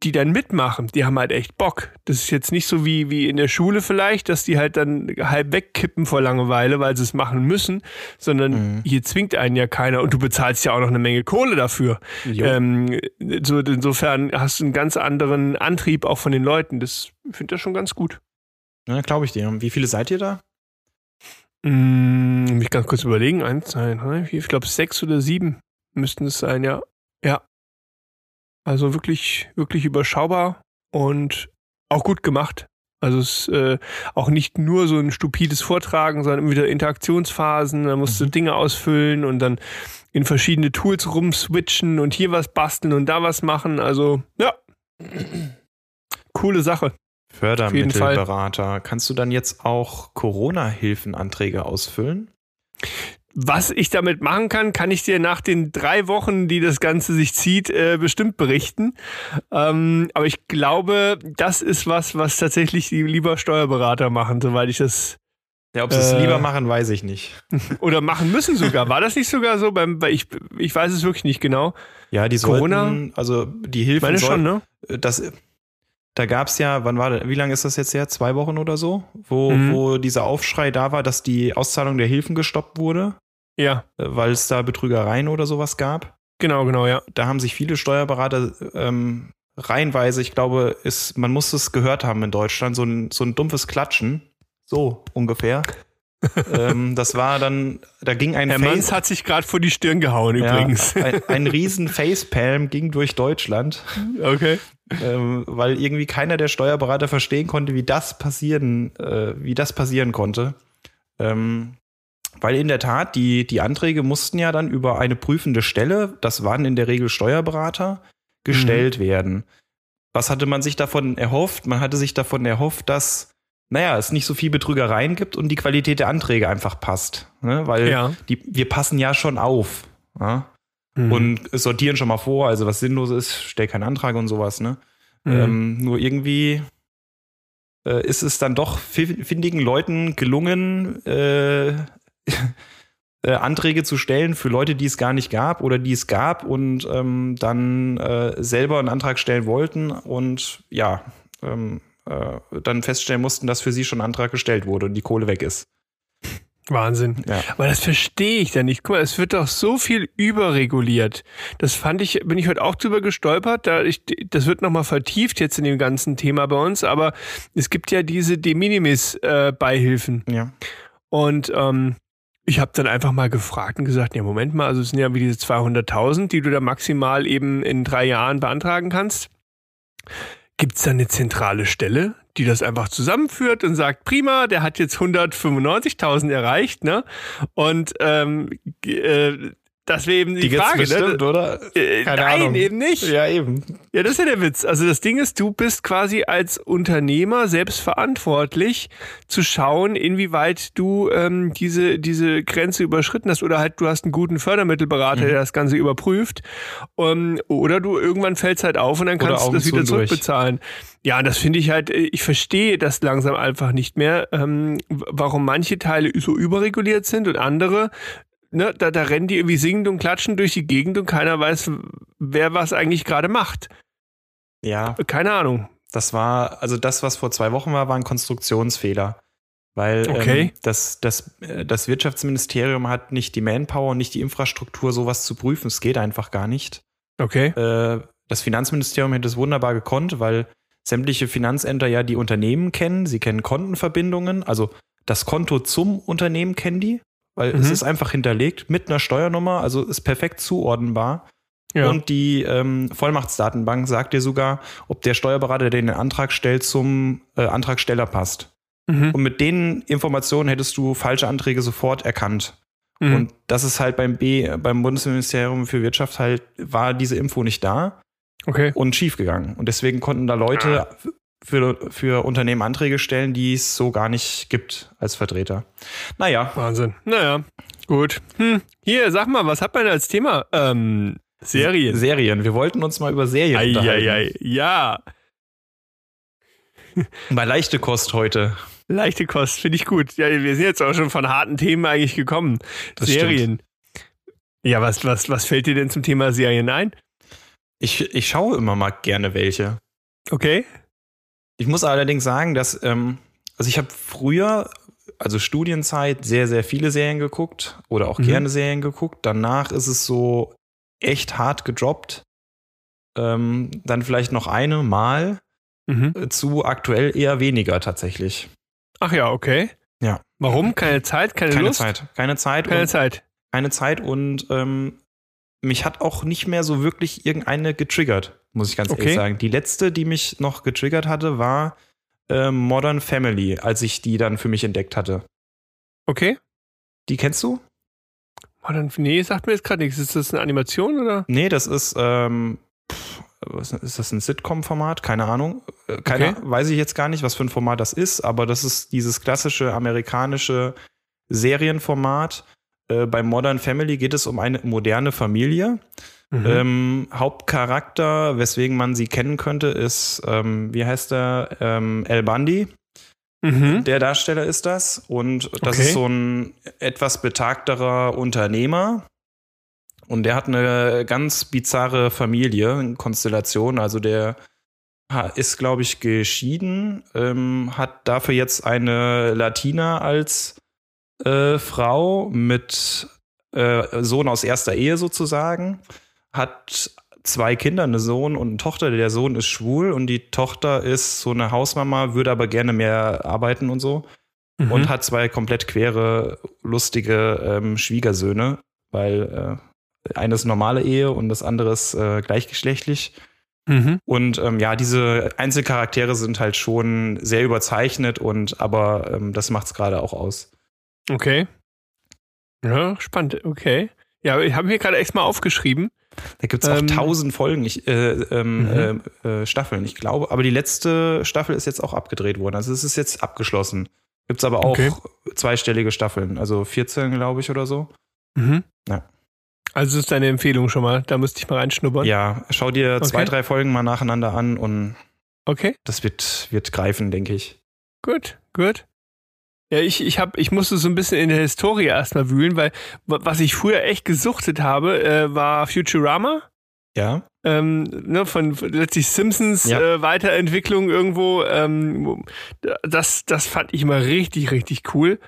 [0.05, 1.91] die dann mitmachen, die haben halt echt Bock.
[2.05, 5.09] Das ist jetzt nicht so wie, wie in der Schule vielleicht, dass die halt dann
[5.19, 7.83] halb wegkippen vor Langeweile, weil sie es machen müssen,
[8.17, 8.83] sondern Mhm.
[8.85, 11.99] hier zwingt einen ja keiner und du bezahlst ja auch noch eine Menge Kohle dafür.
[12.25, 13.01] Ähm,
[13.43, 16.79] so, insofern hast du einen ganz anderen Antrieb auch von den Leuten.
[16.79, 18.21] Das finde ich schon ganz gut.
[18.89, 19.53] Ja, glaube ich dir.
[19.61, 20.41] Wie viele seid ihr da?
[21.65, 23.43] Mm, mich ganz kurz überlegen.
[23.43, 25.59] Eins, zwei, drei, vier, ich glaube sechs oder sieben
[25.95, 26.81] müssten es sein, ja.
[27.25, 27.43] Ja.
[28.69, 30.61] Also wirklich, wirklich überschaubar
[30.95, 31.49] und
[31.91, 32.67] auch gut gemacht.
[33.01, 33.79] Also es ist äh,
[34.15, 37.85] auch nicht nur so ein stupides Vortragen, sondern immer wieder Interaktionsphasen.
[37.85, 38.31] Da musst du Mhm.
[38.33, 39.59] Dinge ausfüllen und dann
[40.13, 43.81] in verschiedene Tools rumswitchen und hier was basteln und da was machen.
[43.81, 44.53] Also ja,
[46.35, 46.93] coole Sache.
[47.33, 48.81] Fördermittelberater.
[48.81, 52.31] Kannst du dann jetzt auch Corona-Hilfenanträge ausfüllen?
[53.35, 57.15] Was ich damit machen kann, kann ich dir nach den drei Wochen, die das Ganze
[57.15, 58.95] sich zieht, äh, bestimmt berichten.
[59.53, 64.79] Ähm, aber ich glaube, das ist was, was tatsächlich die lieber Steuerberater machen, soweit ich
[64.79, 65.19] das
[65.77, 66.23] Ja, ob sie es Äh.
[66.23, 67.33] lieber machen, weiß ich nicht.
[67.81, 68.89] oder machen müssen sogar.
[68.89, 69.71] War das nicht sogar so?
[69.71, 71.75] Beim, weil ich, ich weiß es wirklich nicht genau.
[72.11, 72.85] Ja, die Corona?
[72.87, 74.99] sollten, also die Hilfen Meine schon, sollten, ne?
[74.99, 75.23] das,
[76.19, 78.09] da gab es ja, wann war das, wie lange ist das jetzt her?
[78.09, 79.05] Zwei Wochen oder so?
[79.29, 79.73] Wo, Mhm.
[79.73, 83.15] wo dieser Aufschrei da war, dass die Auszahlung der Hilfen gestoppt wurde,
[83.57, 86.17] Ja, äh, weil es da Betrügereien oder sowas gab.
[86.41, 87.03] genau, genau, ja.
[87.15, 92.23] Da haben sich viele Steuerberater ähm, reihenweise, ich glaube, ist, man muss es gehört haben
[92.23, 94.23] in Deutschland, so ein, so ein dumpfes Klatschen.
[94.65, 95.63] So ungefähr.
[96.53, 100.01] ähm, das war dann, da ging ein Herr Manns hat sich gerade vor die Stirn
[100.01, 100.95] gehauen übrigens.
[100.95, 103.83] Ja, ein, ein riesen Facepalm ging durch Deutschland,
[104.23, 104.59] Okay.
[105.03, 110.13] Ähm, weil irgendwie keiner der Steuerberater verstehen konnte, wie das passieren, äh, wie das passieren
[110.13, 110.55] konnte.
[111.19, 111.75] Ähm,
[112.41, 116.45] weil in der Tat, die, die Anträge mussten ja dann über eine prüfende Stelle, das
[116.45, 118.03] waren in der Regel Steuerberater,
[118.45, 119.45] gestellt werden.
[120.15, 121.67] Was hatte man sich davon erhofft?
[121.67, 123.31] Man hatte sich davon erhofft, dass,
[123.71, 127.31] naja, es nicht so viel Betrügereien gibt und die Qualität der Anträge einfach passt.
[127.43, 127.67] Ne?
[127.67, 128.13] Weil Ja.
[128.29, 129.85] die, wir passen ja schon auf.
[130.19, 130.47] Ja?
[130.99, 131.13] Mhm.
[131.13, 134.79] und sortieren schon mal vor, also was sinnlos ist, stell keinen Antrag und sowas, ne?
[135.25, 135.33] Mhm.
[135.33, 136.63] Ähm, nur irgendwie
[137.87, 141.69] äh, ist es dann doch fi- findigen Leuten gelungen, äh,
[143.23, 146.43] äh, Anträge zu stellen für Leute, die es gar nicht gab oder die es gab
[146.43, 151.05] und ähm, dann äh, selber einen Antrag stellen wollten und ja,
[151.43, 155.03] ähm, äh, dann feststellen mussten, dass für sie schon ein Antrag gestellt wurde und die
[155.03, 155.69] Kohle weg ist.
[156.71, 157.17] Wahnsinn.
[157.27, 157.43] Ja.
[157.49, 158.83] Aber das verstehe ich dann nicht.
[158.83, 161.25] Guck mal, es wird doch so viel überreguliert.
[161.59, 163.67] Das fand ich, bin ich heute auch drüber gestolpert.
[163.67, 166.85] Da ich, das wird nochmal vertieft jetzt in dem ganzen Thema bei uns.
[166.85, 167.13] Aber
[167.55, 170.25] es gibt ja diese De Minimis-Beihilfen.
[170.29, 170.53] Ja.
[171.11, 171.97] Und ähm,
[172.45, 175.13] ich habe dann einfach mal gefragt und gesagt, ja, Moment mal, also es sind ja
[175.15, 179.29] wie diese 200.000, die du da maximal eben in drei Jahren beantragen kannst.
[180.57, 184.79] Gibt es da eine zentrale Stelle, die das einfach zusammenführt und sagt, prima, der hat
[184.79, 187.05] jetzt 195.000 erreicht, ne?
[187.55, 188.51] Und ähm,
[188.85, 189.51] äh,
[189.89, 191.27] das wäre eben die, Die Frage, bestimmt, ne?
[191.29, 191.61] oder?
[191.77, 192.55] Äh, Keine nein, Ahnung.
[192.55, 193.03] eben nicht.
[193.09, 193.65] Ja, eben.
[193.93, 194.65] Ja, das ist ja der Witz.
[194.65, 198.91] Also das Ding ist, du bist quasi als Unternehmer selbst verantwortlich
[199.27, 204.13] zu schauen, inwieweit du ähm, diese, diese Grenze überschritten hast oder halt du hast einen
[204.13, 205.27] guten Fördermittelberater, Mhm.
[205.29, 206.43] der das Ganze überprüft.
[206.97, 210.09] Um, oder du irgendwann fällst halt auf und dann kannst du das wieder und durch.
[210.09, 210.61] zurückbezahlen.
[211.05, 214.79] Ja, und das finde ich halt, äh, ich verstehe das langsam einfach nicht mehr, ähm,
[214.89, 217.91] warum manche Teile so überreguliert sind und andere
[218.51, 221.71] Ne, da, da rennen die irgendwie singend und klatschen durch die Gegend und keiner weiß,
[222.19, 223.69] wer was eigentlich gerade macht.
[224.65, 225.69] Ja, Keine Ahnung.
[225.93, 229.21] das war, also das, was vor zwei Wochen war, war ein Konstruktionsfehler.
[229.75, 230.41] Weil Okay.
[230.41, 235.25] ähm, das, das, äh, das Wirtschaftsministerium hat nicht die Manpower und nicht die Infrastruktur, sowas
[235.25, 235.69] zu prüfen.
[235.69, 236.81] Es geht einfach gar nicht.
[237.21, 237.49] Okay.
[237.49, 240.49] Äh, das Finanzministerium hätte es wunderbar gekonnt, weil
[240.87, 243.07] sämtliche Finanzämter ja die Unternehmen kennen.
[243.07, 244.71] Sie kennen Kontenverbindungen, also
[245.07, 247.01] das Konto zum Unternehmen kennen die,
[247.39, 247.73] weil es Mhm.
[247.73, 251.29] ist einfach hinterlegt mit einer Steuernummer, also ist perfekt zuordnenbar.
[251.75, 251.89] Ja.
[251.91, 257.21] Und die ähm, Vollmachtsdatenbank sagt dir sogar, ob der Steuerberater, der den Antrag stellt, zum
[257.37, 258.51] äh, Antragsteller passt.
[258.91, 259.11] mhm.
[259.13, 262.59] Und mit den Informationen hättest du falsche Anträge sofort erkannt.
[263.01, 263.15] Mhm.
[263.15, 267.63] Und das ist halt beim B, beim Bundesministerium für Wirtschaft halt, war diese Info nicht
[267.63, 268.01] da
[268.47, 268.73] okay.
[268.75, 269.55] und schiefgegangen.
[269.55, 270.89] Und deswegen konnten da Leute
[271.45, 275.65] für, für Unternehmen Anträge stellen, die es so gar nicht gibt als Vertreter.
[276.19, 276.95] Naja, Wahnsinn.
[277.05, 277.45] Naja,
[277.87, 278.21] gut.
[278.37, 278.63] Hm.
[278.85, 280.47] Hier, sag mal, was hat man als Thema?
[280.53, 281.97] Ähm, Serien.
[281.97, 282.45] Serien.
[282.45, 284.09] Wir wollten uns mal über Serien unterhalten.
[284.09, 284.35] Eieiei.
[284.41, 284.99] Ja,
[287.31, 288.57] Bei leichte Kost heute.
[288.89, 290.17] leichte Kost, finde ich gut.
[290.17, 292.59] Ja, wir sind jetzt auch schon von harten Themen eigentlich gekommen.
[292.97, 293.63] Das Serien.
[294.65, 296.93] Ja, was, was, was fällt dir denn zum Thema Serien ein?
[297.79, 299.79] Ich, ich schaue immer mal gerne welche.
[300.31, 300.65] Okay.
[301.59, 303.19] Ich muss allerdings sagen, dass, ähm,
[303.57, 304.71] also ich habe früher,
[305.19, 308.25] also Studienzeit, sehr, sehr viele Serien geguckt oder auch Mhm.
[308.27, 309.27] gerne Serien geguckt.
[309.27, 310.55] Danach ist es so
[311.01, 312.23] echt hart gedroppt.
[313.17, 315.41] Ähm, dann vielleicht noch eine Mal
[315.91, 316.13] Mhm.
[316.17, 318.49] äh, zu aktuell eher weniger tatsächlich.
[319.01, 319.71] Ach ja, okay.
[320.01, 320.21] Ja.
[320.39, 320.75] Warum?
[320.77, 321.79] Keine Zeit, keine, Keine Lust?
[321.81, 322.05] Zeit.
[322.15, 322.69] Keine Zeit.
[322.69, 323.25] Keine und, Zeit.
[323.53, 325.01] keine Zeit und ähm,
[325.63, 329.01] mich hat auch nicht mehr so wirklich irgendeine getriggert, muss ich ganz Okay.
[329.03, 329.39] ehrlich sagen.
[329.39, 331.77] Die letzte, die mich noch getriggert hatte, war
[332.29, 335.23] ähm, Modern Family, als ich die dann für mich entdeckt hatte.
[336.07, 336.39] Okay.
[337.09, 337.61] Die kennst du?
[338.63, 339.99] Modern, nee, sagt mir jetzt gerade nichts.
[339.99, 341.25] Ist das eine Animation oder?
[341.29, 342.59] Nee, das ist, ähm,
[342.93, 345.03] pff, was, ist das ein Sitcom-Format?
[345.03, 345.63] Keine Ahnung.
[345.87, 346.41] Äh, Keine, Okay.
[346.43, 349.21] Weiß ich jetzt gar nicht, was für ein Format das ist, aber das ist dieses
[349.21, 350.75] klassische amerikanische
[351.29, 352.45] Serienformat.
[352.89, 355.79] Äh, bei Modern Family geht es um eine moderne Familie.
[356.31, 356.47] Mhm.
[356.47, 361.57] Ähm, Hauptcharakter, weswegen man sie kennen könnte, ist, ähm, wie heißt der?
[361.61, 362.69] Ähm, El Bundy.
[363.43, 363.85] Mhm.
[363.85, 365.05] Der Darsteller ist das.
[365.09, 365.83] Und das Okay.
[365.89, 369.07] ist so ein etwas betagterer Unternehmer.
[370.07, 373.79] Und der hat eine ganz bizarre Familie, Konstellation.
[373.79, 374.37] Also der
[375.37, 380.57] ist, glaube ich, geschieden, ähm, hat dafür jetzt eine Latina als
[381.25, 383.09] äh, Frau mit
[383.57, 385.81] äh, Sohn aus erster Ehe sozusagen,
[386.33, 386.91] hat
[387.23, 388.91] zwei Kinder, eine Sohn und eine Tochter.
[388.91, 393.25] Der Sohn ist schwul und die Tochter ist so eine Hausmama, würde aber gerne mehr
[393.25, 394.05] arbeiten und so.
[394.59, 394.73] Mhm.
[394.73, 398.59] Und hat zwei komplett quere, lustige ähm, Schwiegersöhne,
[398.91, 399.61] weil
[400.11, 403.15] äh, eines normale Ehe und das andere ist äh, gleichgeschlechtlich.
[403.69, 404.01] Mhm.
[404.05, 409.75] Und ähm, ja, diese Einzelcharaktere sind halt schon sehr überzeichnet und aber ähm, das macht's
[409.75, 410.51] gerade auch aus.
[411.11, 411.47] Okay.
[412.65, 413.45] Ja, spannend.
[413.45, 413.91] Okay.
[414.23, 415.91] Ja, ich habe mir gerade extra mal aufgeschrieben.
[416.39, 419.03] Da gibt's auch Ähm, tausend Folgen, ich, äh, ähm, Mhm.
[419.25, 420.31] äh, äh, Staffeln, ich glaube.
[420.33, 422.57] Aber die letzte Staffel ist jetzt auch abgedreht worden.
[422.57, 423.89] Also es ist jetzt abgeschlossen.
[424.27, 424.93] Gibt's aber auch Okay.
[425.37, 427.89] zweistellige Staffeln, also 14, glaube ich, oder so.
[428.35, 428.65] Mhm.
[428.89, 429.09] Ja.
[429.75, 431.03] Also das ist deine Empfehlung schon mal.
[431.07, 432.05] Da müsste ich mal reinschnuppern.
[432.05, 433.25] Ja, schau dir zwei, Okay.
[433.31, 434.97] drei Folgen mal nacheinander an und
[435.47, 435.77] Okay.
[435.85, 437.61] das wird, wird greifen, denke ich.
[438.03, 438.87] Gut, gut.
[439.71, 442.73] Ja, ich, ich, hab, ich musste so ein bisschen in der Historie erstmal wühlen, weil
[443.07, 446.43] wa- was ich früher echt gesuchtet habe, äh, war Futurama.
[446.97, 447.23] Ja.
[447.45, 449.79] Ähm, ne, von, letztlich Simpsons Ja.
[449.81, 451.45] äh, Weiterentwicklung irgendwo.
[451.45, 452.25] Ähm,
[452.83, 455.19] das, das fand ich immer richtig, richtig cool.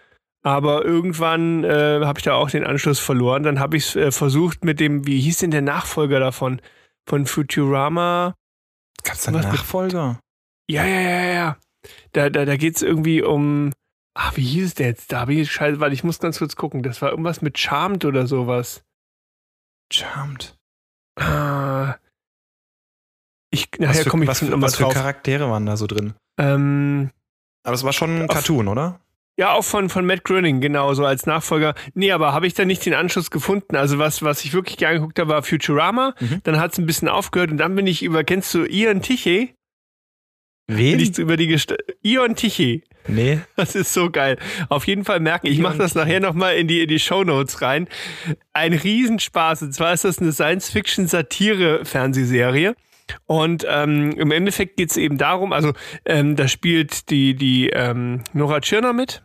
[0.43, 3.43] Aber irgendwann äh, habe ich da auch den Anschluss verloren.
[3.43, 6.63] Dann habe ich es äh, versucht mit dem, wie hieß denn der Nachfolger davon?
[7.07, 8.35] Von Futurama.
[9.05, 10.19] Gab es da einen Nachfolger?
[10.71, 11.57] Ja, ja, ja, ja.
[12.13, 13.73] Da, da, da geht es irgendwie um.
[14.15, 15.13] Ach, wie hieß es der jetzt?
[15.13, 16.83] Da habe ich scheiße, weil ich muss ganz kurz gucken.
[16.83, 18.83] Das war irgendwas mit Charmed oder sowas.
[19.93, 20.57] Charmed.
[21.17, 21.97] Ah.
[23.53, 24.95] Ich, nachher komme ich was, für, was für drauf.
[24.95, 26.15] Charaktere waren da so drin?
[26.39, 27.11] Ähm,
[27.65, 29.01] Aber es war schon ein Cartoon, oder?
[29.39, 31.75] Ja, auch von, von Matt Groening, genau, so als Nachfolger.
[31.95, 33.75] Nee, aber habe ich da nicht den Anschluss gefunden.
[33.75, 36.15] Also was, was ich wirklich gerne geguckt habe, war Futurama.
[36.21, 36.41] Mhm.
[36.43, 39.55] Dann hat es ein bisschen aufgehört und dann bin ich über, kennst du Ian Tichy?
[40.67, 40.99] Wen?
[40.99, 42.85] Bin ich über die Gest Ion Tichy.
[43.09, 43.41] Nee.
[43.57, 44.39] Das ist so geil.
[44.69, 47.89] Auf jeden Fall merken, ich mache das nachher nochmal in die, in die Shownotes rein.
[48.53, 49.63] Ein Riesenspaß.
[49.63, 52.75] Und zwar ist das eine Science-Fiction-Satire-Fernsehserie.
[53.27, 55.73] Und ähm, im Endeffekt geht es eben darum, also
[56.05, 59.23] ähm, da spielt die, die ähm, Nora Tschirner mit.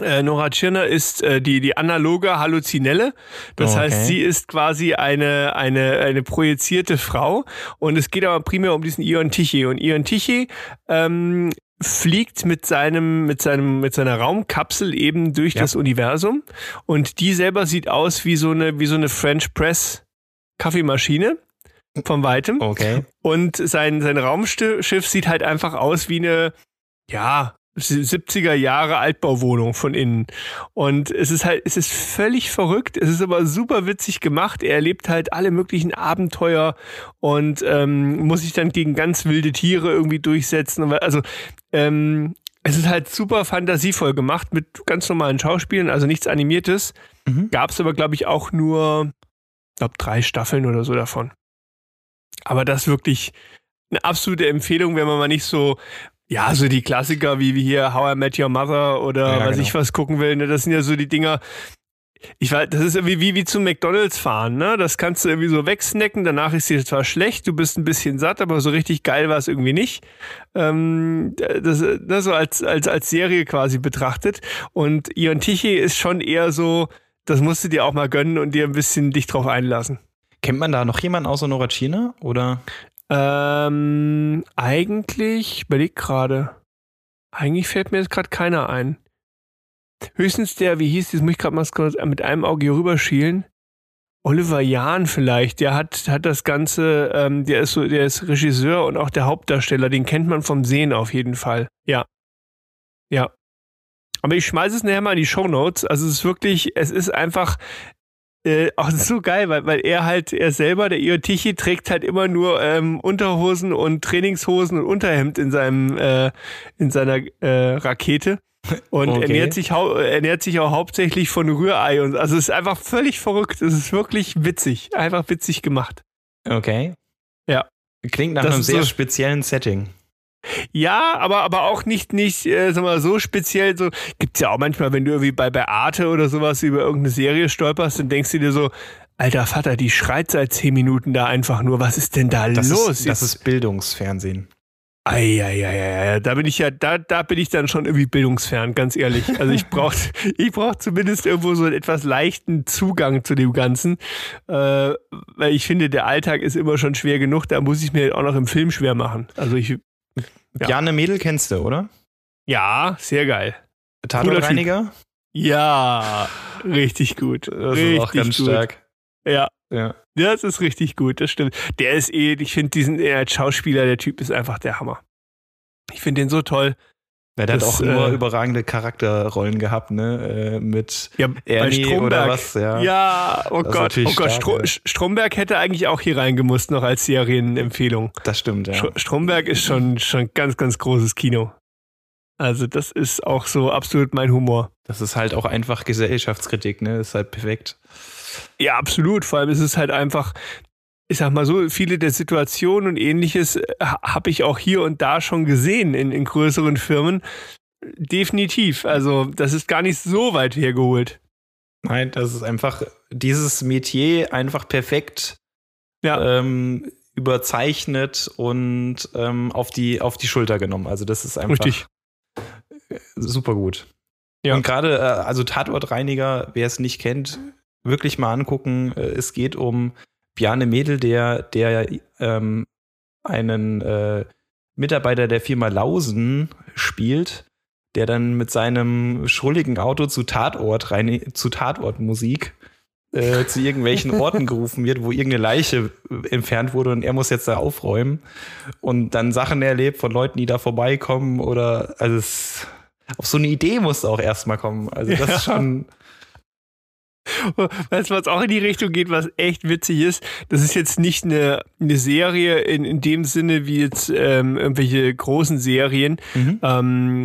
[0.00, 3.14] Äh, Nora Tschirner ist äh, die, die analoge Halluzinelle.
[3.56, 3.80] Das Okay.
[3.80, 7.44] heißt, sie ist quasi eine, eine, eine projizierte Frau.
[7.78, 9.66] Und es geht aber primär um diesen Ion Tichy.
[9.66, 10.48] Und Ion Tichy
[10.88, 11.50] ähm,
[11.82, 15.62] fliegt mit seinem, mit seinem, mit seiner Raumkapsel eben durch Ja.
[15.62, 16.42] das Universum.
[16.86, 20.04] Und die selber sieht aus wie so eine, wie so eine French Press
[20.58, 21.38] Kaffeemaschine.
[22.04, 22.60] Von weitem.
[22.60, 23.04] Okay.
[23.22, 26.52] Und sein, sein Raumschiff sieht halt einfach aus wie eine,
[27.10, 30.26] ja, 70er Jahre Altbauwohnung von innen.
[30.74, 32.96] Und es ist halt, es ist völlig verrückt.
[32.96, 34.62] Es ist aber super witzig gemacht.
[34.62, 36.74] Er erlebt halt alle möglichen Abenteuer
[37.20, 40.92] und ähm, muss sich dann gegen ganz wilde Tiere irgendwie durchsetzen.
[40.92, 41.22] Also,
[41.72, 46.92] ähm, es ist halt super fantasievoll gemacht mit ganz normalen Schauspielen, also nichts Animiertes.
[47.26, 47.50] Mhm.
[47.50, 49.12] Gab es aber, glaube ich, auch nur,
[49.76, 51.32] glaube, drei Staffeln oder so davon.
[52.44, 53.32] Aber das ist wirklich
[53.90, 55.78] eine absolute Empfehlung, wenn man mal nicht so,
[56.30, 59.56] ja, so die Klassiker wie, wie hier How I Met Your Mother oder Ja, was
[59.56, 59.62] genau.
[59.62, 60.36] ich was gucken will.
[60.36, 60.46] Ne?
[60.46, 61.40] Das sind ja so die Dinger.
[62.38, 64.76] Ich weiß, das ist irgendwie wie, wie zum McDonalds fahren, ne?
[64.76, 68.18] Das kannst du irgendwie so wegsnacken, danach ist dir zwar schlecht, du bist ein bisschen
[68.18, 70.06] satt, aber so richtig geil war es irgendwie nicht.
[70.54, 74.42] Ähm, das, das so als, als, als Serie quasi betrachtet.
[74.74, 76.88] Und Ion Tichy ist schon eher so,
[77.24, 79.98] das musst du dir auch mal gönnen und dir ein bisschen dich drauf einlassen.
[80.42, 82.14] Kennt man da noch jemanden außer Nora Tschirner?
[82.20, 82.60] Oder?
[83.10, 86.56] Ähm, eigentlich, ich überleg gerade.
[87.32, 88.98] Eigentlich fällt mir jetzt gerade keiner ein.
[90.14, 93.44] Höchstens der, wie hieß, das muss ich gerade mal mit einem Auge hier rüberschielen.
[94.22, 98.84] Oliver Jahn vielleicht, der hat, hat das Ganze, ähm, der ist so, der ist Regisseur
[98.84, 101.68] und auch der Hauptdarsteller, den kennt man vom Sehen auf jeden Fall.
[101.86, 102.04] Ja.
[103.10, 103.32] Ja.
[104.22, 105.86] Aber ich schmeiße es nachher mal in die Shownotes.
[105.86, 107.56] Also es ist wirklich, es ist einfach,
[108.44, 112.04] äh, auch so geil, weil, weil er halt, er selber, der Io Tichy, trägt halt
[112.04, 116.30] immer nur ähm, Unterhosen und Trainingshosen und Unterhemd in seinem, äh,
[116.78, 118.38] in seiner äh, Rakete.
[118.90, 119.22] Und Okay.
[119.22, 123.62] ernährt sich ernährt sich auch hauptsächlich von Rührei und also es ist einfach völlig verrückt.
[123.62, 126.02] Es ist wirklich witzig, einfach witzig gemacht.
[126.46, 126.92] Okay.
[127.48, 127.66] Ja.
[128.12, 129.88] Klingt nach Das einem sehr so- speziellen Setting.
[130.72, 134.58] Ja, aber aber auch nicht nicht äh, sag mal so speziell so gibt's ja auch
[134.58, 138.32] manchmal, wenn du irgendwie bei bei Arte oder sowas über irgendeine Serie stolperst, dann denkst
[138.32, 138.70] du dir so,
[139.18, 142.70] alter Vater, die schreit seit zehn Minuten da einfach nur, was ist denn da Das,
[142.70, 142.88] los?
[142.88, 144.48] ist, das ist Bildungsfernsehen.
[145.04, 149.40] Eieieiei, da bin ich ja, da, da bin ich dann schon irgendwie bildungsfern, ganz ehrlich.
[149.40, 149.96] Also ich brauche
[150.36, 153.96] ich brauch zumindest irgendwo so einen etwas leichten Zugang zu dem Ganzen,
[154.46, 154.52] äh,
[155.36, 158.22] weil ich finde, der Alltag ist immer schon schwer genug, da muss ich mir auch
[158.22, 159.26] noch im Film schwer machen.
[159.36, 159.78] Also ich,
[160.58, 160.68] Ja.
[160.68, 161.88] Jane Mädel kennst du, oder?
[162.46, 163.54] ja, sehr geil.
[164.08, 164.92] Tatortreiniger?
[165.32, 166.28] Ja,
[166.64, 167.46] richtig gut.
[167.48, 168.46] Das richtig ist auch ganz gut.
[168.46, 168.86] stark.
[169.24, 169.94] Ja, Ja.
[170.16, 171.54] das ist richtig gut, das stimmt.
[171.78, 175.00] Der ist eh, ich finde diesen er als Schauspieler, der Typ ist einfach der Hammer.
[175.92, 176.74] Ich finde den so toll.
[177.40, 180.56] Ja, der Das, hat auch nur äh, überragende Charakterrollen gehabt, ne?
[180.56, 182.80] Äh, mit Ja, Ernie oder was, ja.
[182.80, 187.06] Ja, oh Das Gott, oh Gott, stark, Stromberg hätte eigentlich auch hier reingemusst, noch als
[187.06, 188.12] Serienempfehlung.
[188.24, 188.74] Das stimmt, ja.
[188.74, 191.50] Stro- Stromberg ist schon, schon ganz, ganz großes Kino.
[192.36, 194.70] Also, das ist auch so absolut mein Humor.
[194.84, 196.98] Das ist halt auch einfach Gesellschaftskritik, ne?
[196.98, 197.78] Das ist halt perfekt.
[198.58, 199.24] Ja, absolut.
[199.24, 200.34] Vor allem ist es halt einfach,
[201.10, 205.02] ich sag mal so, viele der Situationen und ähnliches äh, habe ich auch hier und
[205.02, 207.22] da schon gesehen in, in größeren Firmen.
[207.96, 208.84] Definitiv.
[208.84, 211.20] Also, das ist gar nicht so weit hergeholt.
[211.82, 215.38] Nein, das ist einfach dieses Metier einfach perfekt
[216.04, 216.38] Ja.
[216.38, 220.86] ähm, überzeichnet und ähm, auf, die, auf die Schulter genommen.
[220.86, 221.86] Also das ist einfach Richtig.
[223.16, 223.88] super gut.
[224.44, 224.54] Ja.
[224.54, 227.40] Und gerade, äh, also Tatortreiniger, wer es nicht kennt,
[227.82, 228.92] wirklich mal angucken.
[228.96, 229.92] Äh, es geht um
[230.40, 231.86] Bjarne Mädel, der, der
[232.18, 232.66] ähm,
[233.22, 234.24] einen äh,
[234.74, 237.44] Mitarbeiter der Firma Lausen spielt,
[237.94, 242.54] der dann mit seinem schrulligen Auto zu Tatort rein, zu Tatortmusik
[243.12, 245.90] äh, zu irgendwelchen Orten gerufen wird, wo irgendeine Leiche
[246.30, 248.22] entfernt wurde und er muss jetzt da aufräumen
[248.80, 252.66] und dann Sachen erlebt von Leuten, die da vorbeikommen oder also es,
[253.18, 254.88] auf so eine Idee muss auch erstmal kommen.
[254.88, 255.36] Also das ja.
[255.36, 255.84] ist schon
[257.90, 260.24] Weißt du, was auch in die Richtung geht, was echt witzig ist?
[260.48, 265.14] Das ist jetzt nicht eine, eine Serie in, in dem Sinne wie jetzt ähm, irgendwelche
[265.14, 266.60] großen Serien, mhm.
[266.62, 267.24] ähm,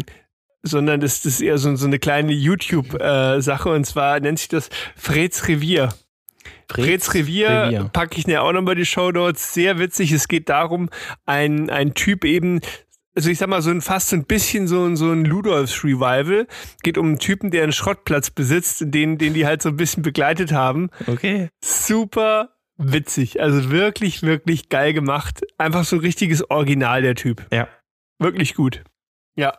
[0.64, 4.48] sondern das, das ist eher so, so eine kleine YouTube-Sache äh, und zwar nennt sich
[4.48, 5.90] das Freds Revier.
[6.68, 7.90] Freds, Freds Revier, Revier.
[7.94, 9.54] packe ich mir auch nochmal die Show Notes.
[9.54, 10.12] Sehr witzig.
[10.12, 10.90] Es geht darum,
[11.26, 12.62] ein, ein Typ eben
[13.16, 15.84] also ich sag mal, so ein fast so ein bisschen so, ein so ein Ludolfs
[15.84, 16.48] Revival.
[16.84, 20.04] Geht um einen Typen, der einen Schrottplatz besitzt, den, den die halt so ein bisschen
[20.04, 20.90] begleitet haben.
[21.08, 21.50] Okay.
[21.64, 23.42] Super witzig.
[23.42, 25.42] Also wirklich, wirklich geil gemacht.
[25.58, 27.48] Einfach so ein richtiges Original, der Typ.
[27.52, 27.70] Ja.
[28.20, 28.84] Wirklich gut.
[29.36, 29.58] Ja.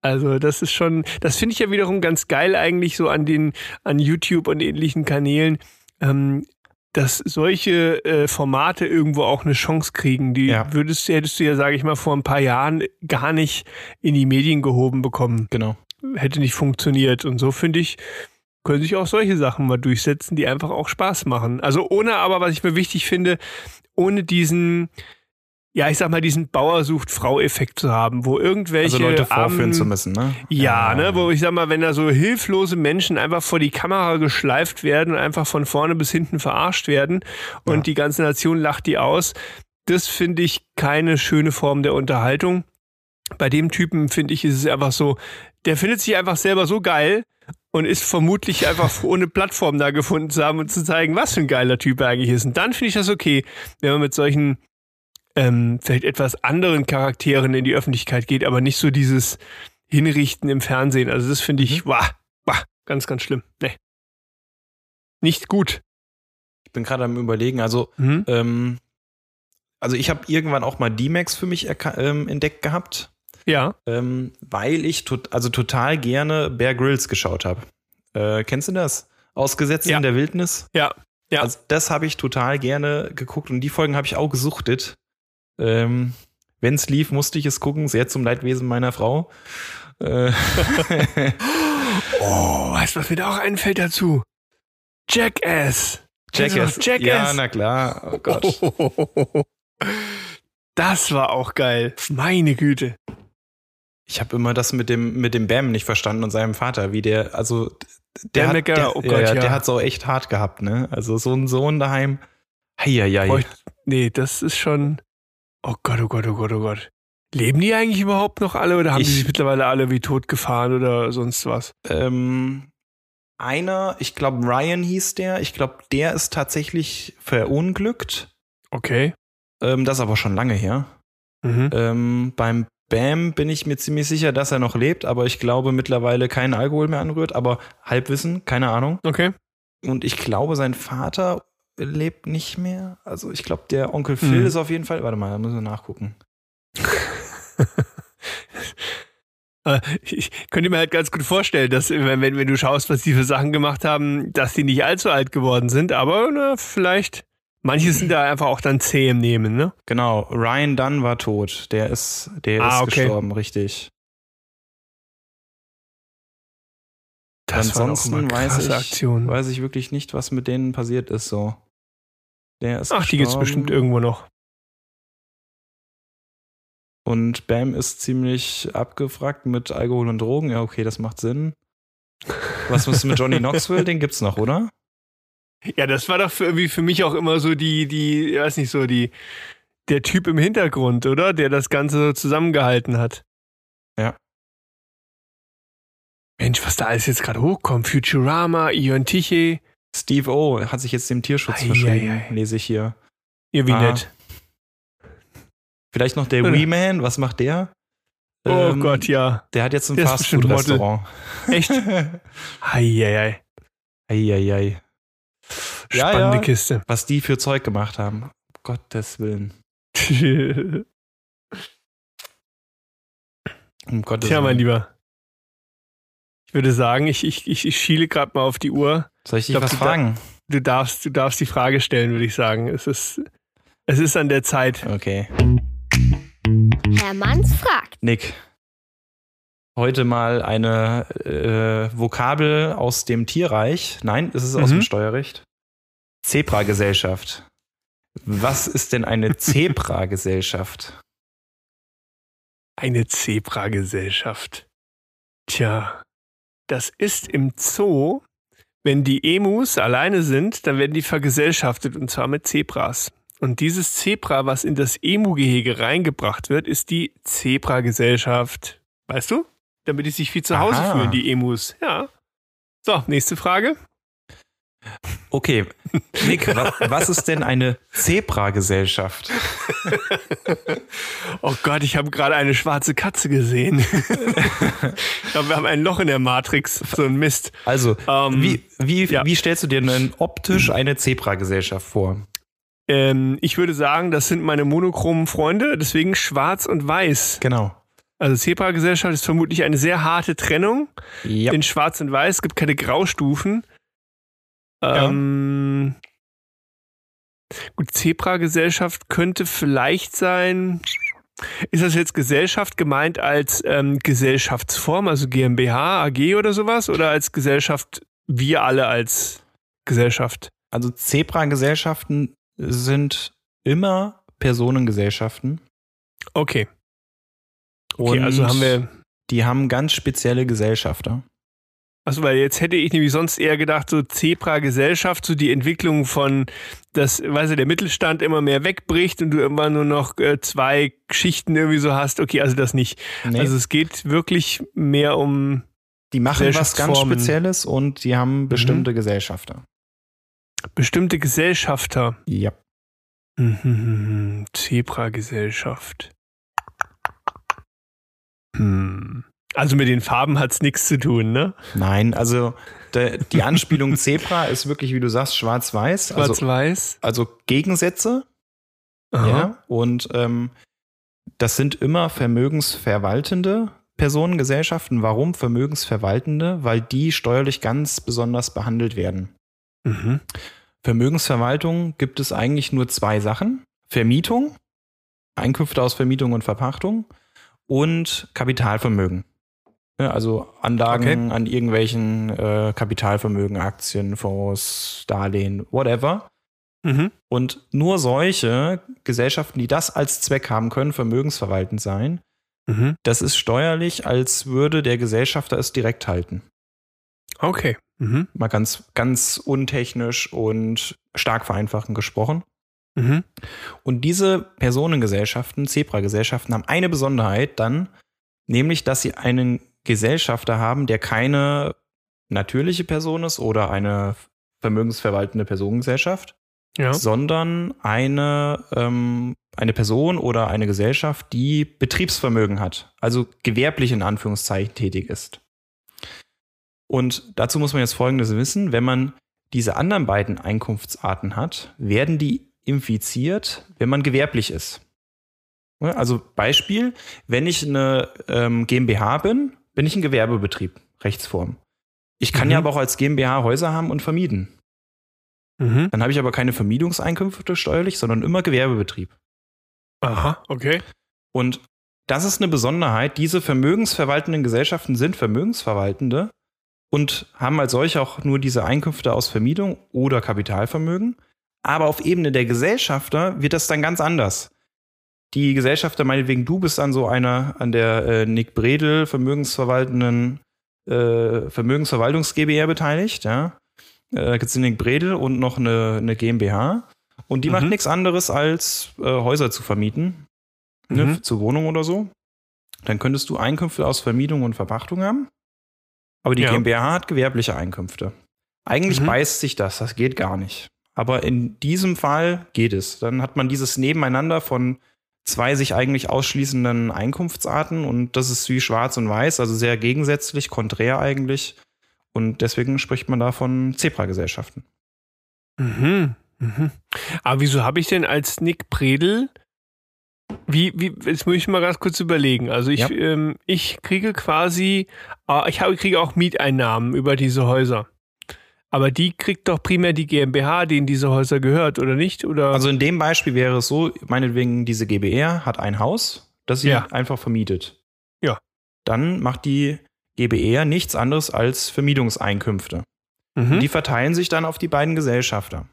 [0.00, 3.52] Also das ist schon, das finde ich ja wiederum ganz geil eigentlich so an den,
[3.84, 5.58] an YouTube und ähnlichen Kanälen.
[6.00, 6.44] Ähm,
[6.92, 10.34] dass solche äh, Formate irgendwo auch eine Chance kriegen.
[10.34, 10.72] Die ja.
[10.72, 13.66] würdest, hättest du ja, sage ich mal, vor ein paar Jahren gar nicht
[14.00, 15.48] in die Medien gehoben bekommen.
[15.50, 15.76] Genau.
[16.14, 17.24] Hätte nicht funktioniert.
[17.24, 17.96] Und so finde ich,
[18.64, 21.60] können sich auch solche Sachen mal durchsetzen, die einfach auch Spaß machen.
[21.60, 23.38] Also ohne aber, was ich mir wichtig finde,
[23.94, 24.90] ohne diesen,
[25.74, 28.96] ja, ich sag mal, diesen Bauer sucht Frau-Effekt zu haben, wo irgendwelche.
[28.96, 30.34] Also Leute vorführen armen, zu müssen, ne?
[30.50, 33.70] Ja, ja, ne, wo ich sag mal, wenn da so hilflose Menschen einfach vor die
[33.70, 37.24] Kamera geschleift werden und einfach von vorne bis hinten verarscht werden
[37.64, 37.82] und ja.
[37.82, 39.32] die ganze Nation lacht die aus,
[39.86, 42.64] das finde ich keine schöne Form der Unterhaltung.
[43.38, 45.16] Bei dem Typen finde ich, ist es einfach so,
[45.64, 47.24] der findet sich einfach selber so geil
[47.70, 51.32] und ist vermutlich einfach froh, eine Plattform da gefunden zu haben und zu zeigen, was
[51.32, 52.44] für ein geiler Typ er eigentlich ist.
[52.44, 53.42] Und dann finde ich das okay,
[53.80, 54.58] wenn man mit solchen
[55.36, 59.38] ähm, vielleicht etwas anderen Charakteren in die Öffentlichkeit geht, aber nicht so dieses
[59.86, 61.10] Hinrichten im Fernsehen.
[61.10, 61.90] Also das finde ich, mhm.
[61.90, 62.10] wah,
[62.44, 63.42] wah, ganz, ganz schlimm.
[63.60, 63.76] Nee.
[65.20, 65.82] Nicht gut.
[66.64, 68.24] Ich bin gerade am überlegen, also, mhm.
[68.26, 68.78] ähm,
[69.80, 73.10] also ich habe irgendwann auch mal D-Max für mich ähm, entdeckt gehabt.
[73.46, 73.74] Ja.
[73.86, 77.62] Ähm, weil ich tot, also total gerne Bear Grylls geschaut habe.
[78.14, 79.08] Äh, kennst du das?
[79.34, 79.96] Ausgesetzt ja.
[79.96, 80.68] in der Wildnis?
[80.74, 80.94] Ja.
[81.30, 81.40] Ja.
[81.40, 84.94] Also das habe ich total gerne geguckt und die Folgen habe ich auch gesuchtet.
[85.58, 86.14] Ähm,
[86.60, 89.30] Wenn es lief, musste ich es gucken, sehr zum Leidwesen meiner Frau.
[90.00, 90.32] Äh
[92.20, 94.22] oh, weißt du, was mir da auch einfällt dazu?
[95.10, 96.00] Jackass.
[96.32, 96.78] Jackass.
[96.80, 97.06] Jackass.
[97.06, 98.12] Ja, na klar.
[98.12, 99.46] Oh Gott.
[100.74, 101.94] Das war auch geil.
[102.08, 102.96] Meine Güte.
[104.06, 107.02] Ich habe immer das mit dem mit dem Bam nicht verstanden und seinem Vater, wie
[107.02, 107.76] der also
[108.34, 109.34] der, hat, der, oh Gott, ja, ja.
[109.34, 110.88] der hat so echt hart gehabt, ne?
[110.90, 112.18] Also so ein Sohn daheim.
[112.80, 113.44] Heieiei.
[113.84, 115.00] Nee, das ist schon
[115.62, 116.90] Oh Gott, oh Gott, oh Gott, oh Gott.
[117.34, 120.28] Leben die eigentlich überhaupt noch alle oder haben ich, die sich mittlerweile alle wie tot
[120.28, 121.72] gefahren oder sonst was?
[121.88, 122.68] Ähm,
[123.38, 128.34] einer, ich glaube Ryan hieß der, ich glaube, der ist tatsächlich verunglückt.
[128.70, 129.14] Okay.
[129.62, 130.86] Ähm, das ist aber schon lange her.
[131.42, 131.70] Mhm.
[131.72, 135.72] Ähm, beim Bam bin ich mir ziemlich sicher, dass er noch lebt, aber ich glaube
[135.72, 138.98] mittlerweile keinen Alkohol mehr anrührt, aber Halbwissen, keine Ahnung.
[139.02, 139.32] Okay.
[139.86, 141.42] Und ich glaube, sein Vater
[141.76, 142.98] lebt nicht mehr.
[143.04, 144.46] Also ich glaube, der Onkel Phil mhm.
[144.46, 145.02] ist auf jeden Fall.
[145.02, 146.16] Warte mal, da müssen wir nachgucken.
[149.64, 153.12] Äh, ich könnte mir halt ganz gut vorstellen, dass wenn, wenn du schaust, was die
[153.12, 157.24] für Sachen gemacht haben, dass die nicht allzu alt geworden sind, aber na, vielleicht.
[157.64, 159.72] Manche sind da einfach auch dann zäh im Nehmen, ne?
[159.86, 161.70] Genau, Ryan Dunn war tot.
[161.70, 163.02] Der ist, der ah, ist okay.
[163.02, 163.91] gestorben, richtig.
[167.54, 169.28] Das Ansonsten weiß ich, Aktion.
[169.28, 171.54] weiß ich wirklich nicht, was mit denen passiert ist so.
[172.60, 173.10] Der ist Ach, gestorben.
[173.10, 174.26] die gibt's bestimmt irgendwo noch.
[177.04, 180.50] Und Bam ist ziemlich abgefragt mit Alkohol und Drogen.
[180.50, 181.52] Ja, okay, das macht Sinn.
[182.68, 183.84] Was ist mit Johnny Knoxville?
[183.84, 184.70] Den gibt's noch, oder?
[185.76, 188.56] Ja, das war doch für, irgendwie für mich auch immer so die, die, ich weiß
[188.56, 189.10] nicht, so die,
[189.88, 191.32] der Typ im Hintergrund, oder?
[191.32, 193.22] Der das Ganze so zusammengehalten hat.
[193.98, 194.16] Ja.
[196.42, 197.86] Mensch, was da alles jetzt gerade hochkommt.
[197.86, 199.60] Futurama, Ion Tichy.
[199.94, 202.96] Steve O hat sich jetzt dem Tierschutz verschrieben, lese ich hier.
[203.52, 203.80] Ihr wie ah.
[203.80, 204.10] nett.
[205.94, 207.72] Vielleicht noch der Wee Man, was macht der?
[208.44, 209.46] Oh ähm, Gott, ja.
[209.54, 211.06] Der hat jetzt ein Fastfood-Restaurant.
[211.46, 211.70] Echt?
[212.60, 213.40] Eieiei.
[214.10, 214.82] Eieiei.
[215.90, 216.82] Spannende ja, Kiste.
[216.88, 218.22] Was die für Zeug gemacht haben.
[218.24, 218.30] Um
[218.64, 219.54] Gottes Willen.
[223.86, 224.44] um Gottes Tja, Willen.
[224.44, 224.92] mein Lieber.
[226.52, 229.08] Ich würde sagen, ich, ich, ich schiele gerade mal auf die Uhr.
[229.26, 230.18] Soll ich dich ich was fragen?
[230.48, 232.68] Du, darfst, du darfst die Frage stellen, würde ich sagen.
[232.68, 233.22] Es ist,
[233.86, 234.84] es ist an der Zeit.
[234.86, 235.28] Okay.
[237.00, 237.96] Herr Manns fragt.
[238.02, 238.34] Nick,
[239.78, 244.00] heute mal eine äh, Vokabel aus dem Tierreich.
[244.02, 244.74] Nein, es ist aus Mhm.
[244.80, 245.44] dem Steuerrecht.
[246.26, 247.46] Zebra-Gesellschaft.
[248.26, 251.00] Was ist denn eine Zebra-Gesellschaft?
[252.78, 254.66] Eine Zebragesellschaft.
[255.46, 256.01] Tja,
[256.66, 258.22] das ist im Zoo,
[258.84, 263.12] wenn die Emus alleine sind, dann werden die vergesellschaftet und zwar mit Zebras.
[263.40, 268.80] Und dieses Zebra, was in das Emu-Gehege reingebracht wird, ist die Zebragesellschaft.
[269.08, 269.44] Weißt du?
[269.84, 270.92] Damit die sich viel zu Hause Aha.
[270.92, 271.76] fühlen, die Emus.
[271.80, 272.08] Ja.
[272.84, 273.76] So, nächste Frage.
[275.30, 275.64] Okay,
[276.26, 279.30] Nick, wa was ist denn eine Zebra-Gesellschaft?
[281.40, 283.80] Oh Gott, ich habe gerade eine schwarze Katze gesehen.
[283.80, 286.82] ich glaube, wir haben ein Loch in der Matrix.
[286.94, 287.52] So ein Mist.
[287.64, 289.24] Also, Ähm, wie, wie, ja.
[289.24, 292.16] wie stellst du dir denn optisch eine Zebra-Gesellschaft vor?
[292.88, 297.38] Ähm, ich würde sagen, das sind meine monochromen Freunde, deswegen schwarz und weiß.
[297.40, 297.74] Genau.
[298.18, 300.88] Also Zebra-Gesellschaft ist vermutlich eine sehr harte Trennung
[301.24, 301.52] Ja.
[301.52, 302.36] in schwarz und weiß.
[302.36, 303.64] Es gibt keine Graustufen.
[304.82, 305.94] Ähm,
[307.76, 310.80] gut, Zebra-Gesellschaft könnte vielleicht sein.
[311.70, 316.88] Ist das jetzt Gesellschaft gemeint als ähm, Gesellschaftsform, also GmbH, AG oder sowas?
[316.88, 319.42] Oder als Gesellschaft, wir alle als
[319.84, 320.48] Gesellschaft?
[320.70, 323.32] Also Zebra-Gesellschaften sind
[323.64, 325.60] immer Personengesellschaften.
[326.34, 326.68] Okay.
[327.96, 328.88] Okay, Und also haben wir.
[329.30, 331.22] Die haben ganz spezielle Gesellschafter.
[332.04, 336.46] Also, weil jetzt hätte ich nämlich sonst eher gedacht, so Zebra-Gesellschaft, so die Entwicklung von,
[336.94, 340.94] dass, weiß ich, der Mittelstand immer mehr wegbricht und du irgendwann nur noch äh, zwei
[341.10, 342.18] Schichten irgendwie so hast.
[342.18, 343.00] Okay, also das nicht.
[343.24, 345.62] Nee, Also es geht wirklich mehr um
[346.12, 346.98] die machen was ganz.
[346.98, 349.64] Spezielles und die haben bestimmte Gesellschafter.
[350.74, 352.16] bestimmte Gesellschafter.
[352.26, 352.52] Ja.
[353.38, 356.10] Mhm, Zebra-Gesellschaft.
[358.56, 359.24] Hm.
[359.54, 361.54] Also mit den Farben hat's nichts zu tun, ne?
[361.74, 362.54] Nein, also
[362.94, 366.12] der, die Anspielung Zebra ist wirklich, wie du sagst, schwarz-weiß.
[366.12, 366.98] Also, Schwarz-Weiß.
[367.00, 368.24] also Gegensätze.
[369.12, 369.28] Aha.
[369.28, 369.58] Ja.
[369.66, 370.50] Und ähm,
[371.38, 375.02] das sind immer vermögensverwaltende Personengesellschaften.
[375.02, 376.64] Warum Vermögensverwaltende?
[376.64, 379.34] Weil die steuerlich ganz besonders behandelt werden.
[379.84, 380.20] Mhm.
[380.82, 383.62] Vermögensverwaltung gibt es eigentlich nur zwei Sachen.
[383.88, 384.56] Vermietung,
[385.36, 387.04] Einkünfte aus Vermietung und Verpachtung
[387.66, 389.24] und Kapitalvermögen.
[390.02, 396.28] Ja, also Anlagen an irgendwelchen äh, Kapitalvermögen, Aktien, Fonds, Darlehen, whatever.
[396.82, 397.12] Mhm.
[397.28, 402.20] Und nur solche Gesellschaften, die das als Zweck haben, können vermögensverwaltend sein.
[402.66, 402.96] Mhm.
[403.04, 406.42] Das ist steuerlich, als würde der Gesellschafter es direkt halten.
[407.38, 407.76] Okay.
[407.98, 408.26] Mhm.
[408.34, 412.42] Mal ganz, ganz untechnisch und stark vereinfachend gesprochen.
[412.96, 413.22] Mhm.
[413.84, 417.88] Und diese Personengesellschaften, Zebra-Gesellschaften, haben eine Besonderheit dann,
[418.48, 421.74] nämlich, dass sie einen Gesellschafter haben, der keine
[422.28, 424.16] natürliche Person ist oder eine
[424.60, 426.34] vermögensverwaltende Personengesellschaft,
[426.78, 426.94] Ja.
[426.94, 434.74] sondern eine, ähm, eine Person oder eine Gesellschaft, die Betriebsvermögen hat, also gewerblich in Anführungszeichen
[434.74, 435.40] tätig ist.
[436.86, 439.12] Und dazu muss man jetzt Folgendes wissen, wenn man
[439.52, 444.80] diese anderen beiden Einkunftsarten hat, werden die infiziert, wenn man gewerblich ist.
[445.80, 446.94] Also Beispiel,
[447.26, 451.56] wenn ich eine ähm, GmbH bin, bin ich ein Gewerbebetrieb, Rechtsform.
[452.18, 452.52] Ich kann Mhm.
[452.52, 454.58] ja aber auch als GmbH Häuser haben und vermieten.
[455.58, 455.88] Mhm.
[455.90, 459.14] Dann habe ich aber keine Vermietungseinkünfte steuerlich, sondern immer Gewerbebetrieb.
[460.00, 460.82] Aha, okay.
[461.32, 461.60] Und
[462.08, 463.18] das ist eine Besonderheit.
[463.18, 466.30] Diese vermögensverwaltenden Gesellschaften sind Vermögensverwaltende
[466.90, 471.16] und haben als solche auch nur diese Einkünfte aus Vermietung oder Kapitalvermögen.
[471.64, 474.50] Aber auf Ebene der Gesellschafter wird das dann ganz anders.
[475.34, 480.40] Die Gesellschafter, meinetwegen, du bist an so einer, an der äh, Nick Bredel vermögensverwaltenden
[480.90, 483.56] äh, Vermögensverwaltungs GbR beteiligt, ja.
[484.12, 486.88] Äh, Da gibt es Nick Bredel und noch eine, eine GmbH.
[487.28, 487.52] Und die Mhm.
[487.52, 490.26] macht nichts anderes, als äh, Häuser zu vermieten
[490.90, 491.22] ne, Mhm.
[491.22, 492.08] zur Wohnung oder so,
[492.84, 495.28] dann könntest du Einkünfte aus Vermietung und Verpachtung haben.
[496.24, 496.50] Aber die Ja.
[496.50, 498.12] GmbH hat gewerbliche Einkünfte.
[498.64, 499.06] Eigentlich Mhm.
[499.06, 500.66] beißt sich das, das geht gar nicht.
[500.94, 502.98] Aber in diesem Fall geht es.
[502.98, 504.78] Dann hat man dieses Nebeneinander von
[505.24, 510.48] zwei sich eigentlich ausschließenden Einkunftsarten und das ist wie schwarz und weiß, also sehr gegensätzlich,
[510.50, 511.56] konträr eigentlich.
[512.12, 514.64] Und deswegen spricht man da von Zebra-Gesellschaften.
[515.58, 516.14] Mhm.
[516.38, 516.70] Mhm.
[517.22, 519.28] Aber wieso habe ich denn als Nick Predel,
[520.46, 522.50] wie, wie, jetzt muss ich mal ganz kurz überlegen.
[522.50, 522.90] Also ich, Ja.
[522.90, 524.86] ähm, ich kriege quasi,
[525.28, 527.88] äh, ich habe, kriege auch Mieteinnahmen über diese Häuser.
[528.74, 532.24] Aber die kriegt doch primär die GmbH, denen diese Häuser gehört, oder nicht?
[532.24, 532.48] Oder?
[532.52, 536.70] Also in dem Beispiel wäre es so, meinetwegen diese GBR hat ein Haus, das sie
[536.70, 536.86] Ja.
[536.90, 537.78] einfach vermietet.
[538.24, 538.38] Ja.
[538.84, 539.78] dann macht die
[540.16, 542.82] GBR nichts anderes als Vermietungseinkünfte.
[543.34, 543.60] Mhm.
[543.60, 545.66] Die verteilen sich dann auf die beiden Gesellschafter.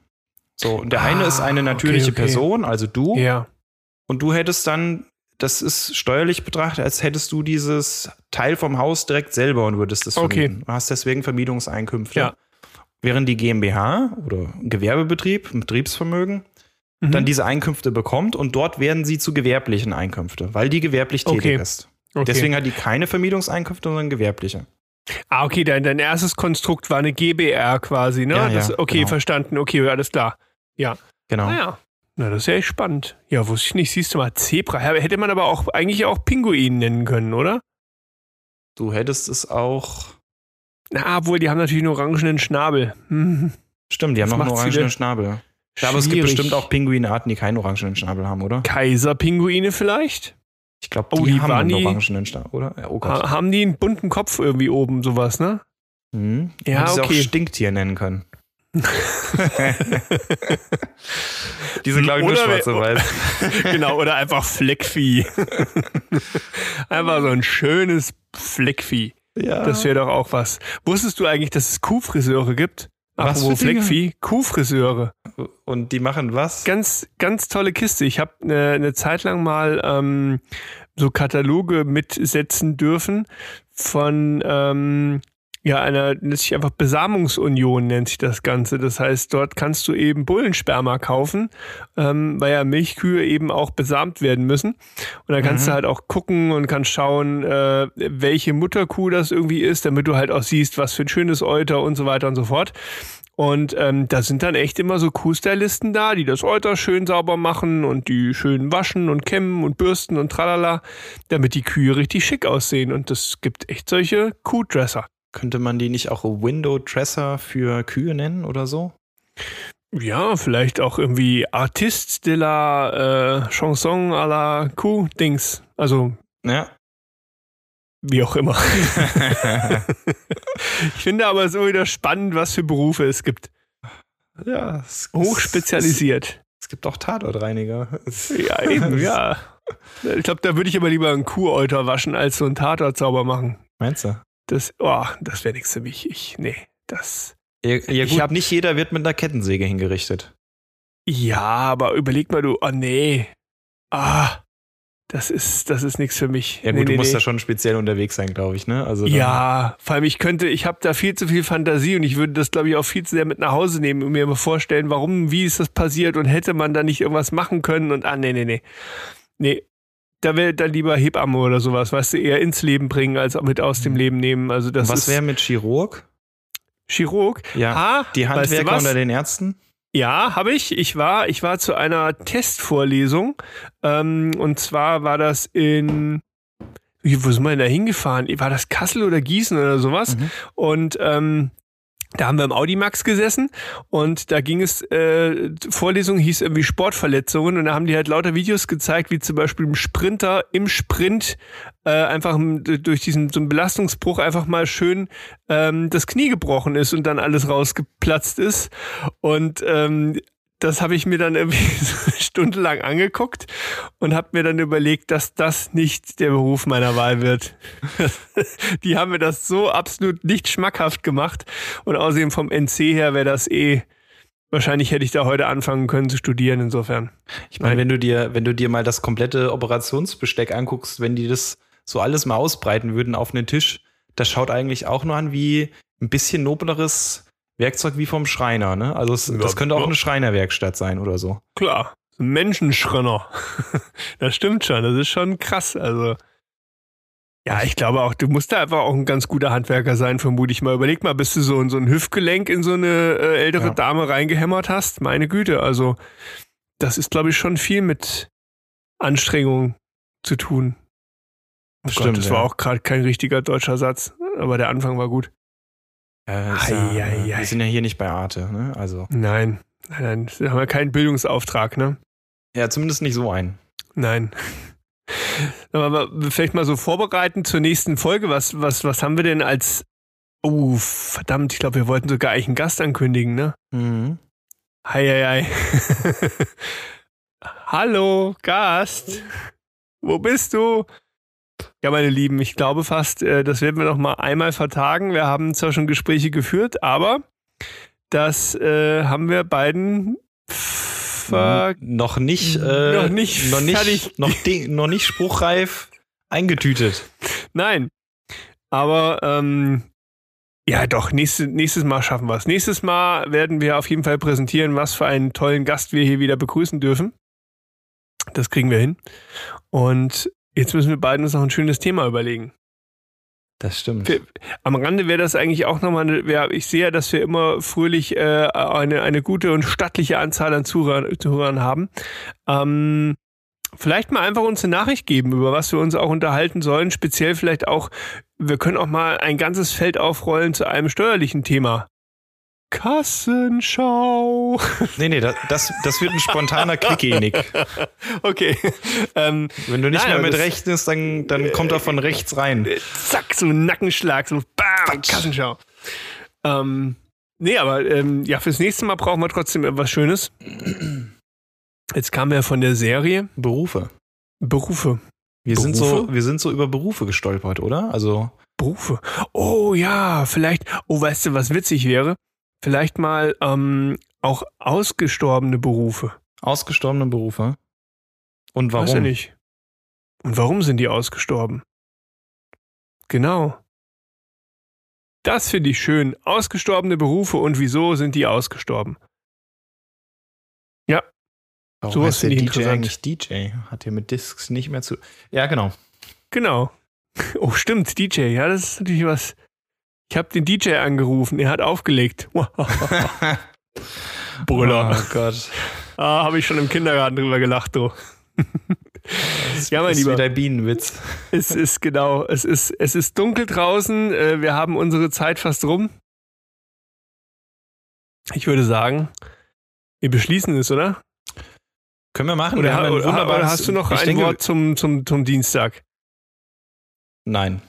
[0.56, 2.22] So, und der Ah, eine ist eine natürliche okay, okay.
[2.34, 3.48] Person, also du, ja.
[4.08, 5.06] und du hättest dann,
[5.38, 10.06] das ist steuerlich betrachtet, als hättest du dieses Teil vom Haus direkt selber und würdest
[10.06, 10.42] es Okay.
[10.44, 10.64] vermieten.
[10.66, 12.20] Du hast deswegen Vermietungseinkünfte.
[12.20, 12.34] Ja.
[13.02, 16.44] Während die GmbH oder Gewerbebetrieb, Betriebsvermögen,
[17.02, 17.12] Mhm.
[17.12, 21.38] dann diese Einkünfte bekommt und dort werden sie zu gewerblichen Einkünfte, weil die gewerblich tätig
[21.40, 21.56] Okay.
[21.56, 21.88] ist.
[22.14, 22.26] okay.
[22.26, 24.66] Deswegen hat die keine Vermietungseinkünfte, sondern gewerbliche.
[25.30, 28.36] Ah, okay, dein, dein erstes Konstrukt war eine GBR quasi, ne?
[28.36, 29.08] Ja, ja, das, okay, genau.
[29.08, 29.58] verstanden.
[29.58, 30.38] Okay, alles klar.
[30.76, 31.46] Genau.
[31.46, 31.78] Ah ja.
[32.18, 33.18] Na, das ist ja echt spannend.
[33.30, 33.92] Ja, wusste ich nicht.
[33.92, 34.80] Siehst du mal, Zebra.
[34.80, 37.62] Hätte man aber auch eigentlich auch Pinguin nennen können, oder?
[38.76, 40.08] Du hättest es auch.
[40.92, 42.94] Na, obwohl, die haben natürlich einen orangenen Schnabel.
[43.10, 43.52] Hm.
[43.92, 45.42] Stimmt, die haben Das noch einen orangenen Schnabel.
[45.80, 48.62] Ja, aber es gibt bestimmt auch Pinguinarten, die keinen orangenen Schnabel haben, oder?
[48.62, 50.36] Kaiserpinguine vielleicht?
[50.84, 52.76] Ich glaube, Oh, die, die haben einen die- orangenen Schnabel, oder?
[52.78, 53.12] Ja, oh Gott.
[53.24, 55.62] Ha haben die einen bunten Kopf irgendwie oben, sowas, ne?
[56.16, 56.52] Hm.
[56.66, 57.20] Ja, Hätte sie okay.
[57.20, 58.26] auch Stinktier nennen können.
[61.86, 63.02] die sind, glaube ich, nur schwarz und weiß.
[63.72, 65.26] genau, oder einfach Fleckvieh.
[66.90, 69.14] einfach so ein schönes Fleckvieh.
[69.42, 69.64] Ja.
[69.64, 70.60] Das wäre doch auch was.
[70.86, 72.90] Wusstest du eigentlich, dass es Kuhfriseure gibt?
[73.16, 73.60] Was Apropos?
[73.60, 75.12] Fleckvieh, Kuhfriseure.
[75.66, 76.64] und die machen was?
[76.64, 78.06] Ganz, ganz tolle Kiste.
[78.06, 80.40] Ich habe eine eine Zeit lang mal ähm,
[80.96, 83.26] so Kataloge mitsetzen dürfen
[83.72, 85.22] von ähm,
[85.64, 88.78] ja einer nennt sich einfach Besamungsunion nennt sich das Ganze.
[88.78, 91.50] Das heißt, dort kannst du eben Bullensperma kaufen,
[91.98, 94.76] ähm, weil ja Milchkühe eben auch besamt werden müssen.
[95.28, 95.70] Und dann kannst Mhm.
[95.70, 100.16] du halt auch gucken und kannst schauen, äh, welche Mutterkuh das irgendwie ist, damit du
[100.16, 102.72] halt auch siehst, was für ein schönes Euter und so weiter und so fort.
[103.36, 107.38] Und ähm, da sind dann echt immer so Kuhstylisten da, die das Euter schön sauber
[107.38, 110.82] machen und die schön waschen und kämmen und bürsten und tralala,
[111.30, 112.92] damit die Kühe richtig schick aussehen.
[112.92, 115.06] Und das gibt echt solche Kuhdresser.
[115.32, 118.94] Könnte man die nicht auch Window Dresser für Kühe nennen oder so?
[119.92, 125.64] Ja, vielleicht auch irgendwie Artist de la äh, Chanson à la Kuh-Dings.
[125.78, 126.14] Also,
[126.46, 126.70] Ja.
[128.02, 128.56] wie auch immer.
[130.96, 133.50] ich finde aber so wieder spannend, was für Berufe es gibt.
[134.46, 134.80] ja.
[134.80, 136.26] Es, Hochspezialisiert.
[136.26, 138.00] Es, es gibt auch Tatortreiniger.
[138.38, 139.38] Ja, eben, ja.
[140.04, 143.24] Ich glaube, da würde ich aber lieber einen Kuhäuter waschen, als so einen Tatort sauber
[143.24, 143.58] machen.
[143.80, 144.20] Meinst du?
[144.50, 146.10] Das, oh, das wäre nichts für mich.
[146.10, 146.56] Ich, nee,
[146.88, 147.38] das.
[147.64, 150.36] Ja, ja Ich gut, hab- nicht jeder wird mit einer Kettensäge hingerichtet.
[151.08, 153.28] Ja, aber überleg mal, du, oh nee.
[153.92, 154.40] Ah,
[155.08, 156.62] das ist, das ist nichts für mich.
[156.64, 157.18] Ja gut, nee, du nee, musst nee.
[157.18, 158.86] da schon speziell unterwegs sein, glaube ich, ne?
[158.88, 162.16] Also Ja, vor allem ich könnte, ich habe da viel zu viel Fantasie und ich
[162.16, 164.36] würde das, glaube ich, auch viel zu sehr mit nach Hause nehmen und mir mal
[164.36, 168.06] vorstellen, warum, wie ist das passiert und hätte man da nicht irgendwas machen können und
[168.06, 168.62] ah, nee, nee, nee.
[169.38, 169.64] Nee,
[170.22, 173.42] da wäre dann lieber Hebamme oder sowas, weißt du, eher ins Leben bringen, als auch
[173.42, 174.52] mit aus dem Leben nehmen.
[174.52, 176.08] Also das Was wäre mit Chirurg?
[176.90, 177.42] Chirurg.
[177.56, 177.76] Ja.
[177.76, 178.84] Ha, Die weißt du Handwerker was?
[178.84, 179.56] unter den Ärzten?
[179.94, 180.78] Ja, habe ich.
[180.78, 183.42] Ich war, ich war zu einer Testvorlesung.
[183.84, 186.22] Ähm, und zwar war das in.
[187.02, 188.28] Wo sind wir denn da hingefahren?
[188.40, 190.18] War das Kassel oder Gießen oder sowas?
[190.18, 190.32] Mhm.
[190.56, 191.52] Und ähm,
[192.18, 193.52] da haben wir im Audimax gesessen
[193.90, 198.34] und da ging es, äh, Vorlesung hieß irgendwie Sportverletzungen und da haben die halt lauter
[198.34, 201.38] Videos gezeigt, wie zum Beispiel ein Sprinter im Sprint
[201.86, 205.08] äh, einfach durch diesen so einen Belastungsbruch einfach mal schön
[205.50, 208.72] ähm, das Knie gebrochen ist und dann alles rausgeplatzt ist.
[209.22, 210.20] Und ähm,
[210.60, 213.48] das habe ich mir dann irgendwie so stundenlang angeguckt
[214.00, 217.56] und habe mir dann überlegt, dass das nicht der Beruf meiner Wahl wird.
[218.84, 221.46] Die haben mir das so absolut nicht schmackhaft gemacht
[221.86, 223.84] und außerdem vom NC her wäre das eh
[224.52, 227.12] wahrscheinlich hätte ich da heute anfangen können zu studieren insofern.
[227.50, 231.28] Ich meine, wenn du dir, wenn du dir mal das komplette Operationsbesteck anguckst, wenn die
[231.28, 233.82] das so alles mal ausbreiten würden auf einen Tisch,
[234.16, 235.70] das schaut eigentlich auch nur an wie
[236.02, 237.29] ein bisschen nobleres
[237.60, 238.96] Werkzeug wie vom Schreiner, ne?
[238.96, 239.86] Also es, Ja, das könnte auch ja.
[239.86, 241.40] eine Schreinerwerkstatt sein oder so.
[241.56, 243.28] Klar, ein Menschenschrönner.
[244.20, 245.76] das stimmt schon, das ist schon krass.
[245.76, 246.16] Also
[247.48, 250.52] ja, ich glaube auch, du musst da einfach auch ein ganz guter Handwerker sein, vermute
[250.52, 250.74] ich mal.
[250.76, 253.74] Überleg mal, bis du so, ein- so ein Hüftgelenk in so eine äh, ältere Ja.
[253.74, 255.02] Dame reingehämmert hast.
[255.02, 255.96] Meine Güte, also
[256.80, 258.30] das ist, glaube ich, schon viel mit
[259.00, 259.76] Anstrengung
[260.24, 260.76] zu tun.
[261.86, 262.44] Oh Stimmt, Gott, das war ja.
[262.44, 265.32] auch gerade kein richtiger deutscher Satz, aber der Anfang war gut.
[266.30, 267.38] Äh, ist ja, Ei, ei, äh, ei.
[267.40, 268.74] wir sind ja hier nicht bei Arte, ne?
[268.76, 269.08] Also.
[269.10, 269.60] Nein,
[269.90, 271.98] nein, nein, da haben wir keinen Bildungsauftrag, ne?
[272.56, 273.58] Ja, zumindest nicht so ein.
[273.96, 274.32] Nein.
[275.72, 278.30] Aber vielleicht mal so vorbereiten zur nächsten Folge.
[278.30, 279.84] Was, was, was haben wir denn als.
[280.44, 283.56] Oh, verdammt, ich glaube, wir wollten sogar eigentlich einen Gast ankündigen, ne?
[283.72, 284.20] Mhm.
[284.88, 286.16] Hei, hei, hei.
[287.66, 289.24] Hallo, Gast.
[290.02, 290.86] Wo bist du?
[291.84, 295.14] Ja, meine Lieben, ich glaube fast, äh, das werden wir noch mal einmal vertagen.
[295.14, 297.24] Wir haben zwar schon Gespräche geführt, aber
[298.10, 300.18] das äh, haben wir beiden
[300.50, 304.34] ver noch nicht, äh, noch nicht, noch nicht, noch,
[304.68, 305.90] noch nicht spruchreif
[306.30, 307.10] eingetütet.
[307.54, 307.90] Nein.
[308.72, 309.84] Aber ähm,
[310.68, 312.46] ja, doch, nächstes, nächstes Mal schaffen wir es.
[312.46, 316.20] Nächstes Mal werden wir auf jeden Fall präsentieren, was für einen tollen Gast wir hier
[316.20, 317.14] wieder begrüßen dürfen.
[318.34, 318.98] Das kriegen wir hin.
[319.72, 322.54] Und jetzt müssen wir beiden uns noch ein schönes Thema überlegen.
[323.62, 324.08] Das stimmt.
[324.08, 324.22] Wir-
[324.64, 327.62] Am Rande wäre das eigentlich auch nochmal, eine, wär, ich sehe ja, dass wir immer
[327.62, 331.90] fröhlich äh, eine, eine gute und stattliche Anzahl an Zuhörern, Zuhörern haben.
[332.48, 333.16] Ähm,
[333.76, 336.90] vielleicht mal einfach uns eine Nachricht geben, über was wir uns auch unterhalten sollen.
[336.90, 337.90] Speziell vielleicht auch,
[338.38, 341.88] wir können auch mal ein ganzes Feld aufrollen zu einem steuerlichen Thema.
[342.72, 344.60] Kassenschau.
[344.98, 347.52] Nee, nee, das, das, das wird ein spontaner Quickie-Nick.
[348.22, 348.58] Okay.
[349.16, 352.68] Ähm, Wenn du nicht Nein, mehr mit rechnest, dann, dann kommt er von rechts rein.
[352.94, 355.58] zack, so ein Nackenschlag, so bam, Kassenschau.
[356.44, 356.96] Ähm,
[357.40, 360.32] nee, aber ähm, ja, fürs nächste Mal brauchen wir trotzdem etwas Schönes.
[361.96, 363.90] Jetzt kam ja von der Serie Berufe.
[364.40, 365.00] Berufe.
[365.44, 366.14] Wir sind, so, Berufe?
[366.14, 367.92] wir sind so über Berufe gestolpert, oder?
[367.94, 369.00] Also, Berufe.
[369.34, 372.16] Oh ja, vielleicht, oh, weißt du, was witzig wäre?
[372.64, 376.14] Vielleicht mal ähm, auch ausgestorbene Berufe.
[376.42, 377.56] ausgestorbene Berufe.
[378.54, 379.04] Und Weiß ja warum?
[379.04, 379.36] nicht.
[380.24, 381.64] Und warum sind die ausgestorben?
[383.08, 383.58] Genau.
[385.24, 386.16] Das finde ich schön.
[386.24, 388.98] Ausgestorbene Berufe und wieso sind die ausgestorben?
[391.82, 392.74] Warum Sowas heißt der finde ich DJ interessant.
[392.74, 393.52] eigentlich DJ?
[393.72, 394.98] Hat ja mit Discs nicht mehr zu.
[395.32, 395.72] Ja, genau.
[396.30, 396.72] Genau.
[397.40, 398.28] Oh, stimmt, DJ.
[398.34, 399.36] Ja, das ist natürlich was.
[400.12, 402.30] Ich habe den DJ angerufen, er hat aufgelegt.
[404.48, 404.98] Brüller.
[404.98, 405.50] Oh Gott.
[405.98, 407.92] Ah, habe ich schon im Kindergarten drüber gelacht, du.
[409.70, 410.16] ja, mein Das ist Lieber.
[410.16, 411.00] der Bienenwitz.
[411.32, 415.64] Es ist genau, es ist, es ist dunkel draußen, äh, wir haben unsere Zeit fast
[415.66, 415.90] rum.
[418.34, 419.10] Ich würde sagen,
[420.00, 421.02] wir beschließen es, oder?
[422.14, 422.58] Können wir machen.
[422.58, 425.84] Oder, wir haben ein oder, hast du noch ein denke, Wort zum, zum, zum Dienstag?
[427.26, 427.62] Nein.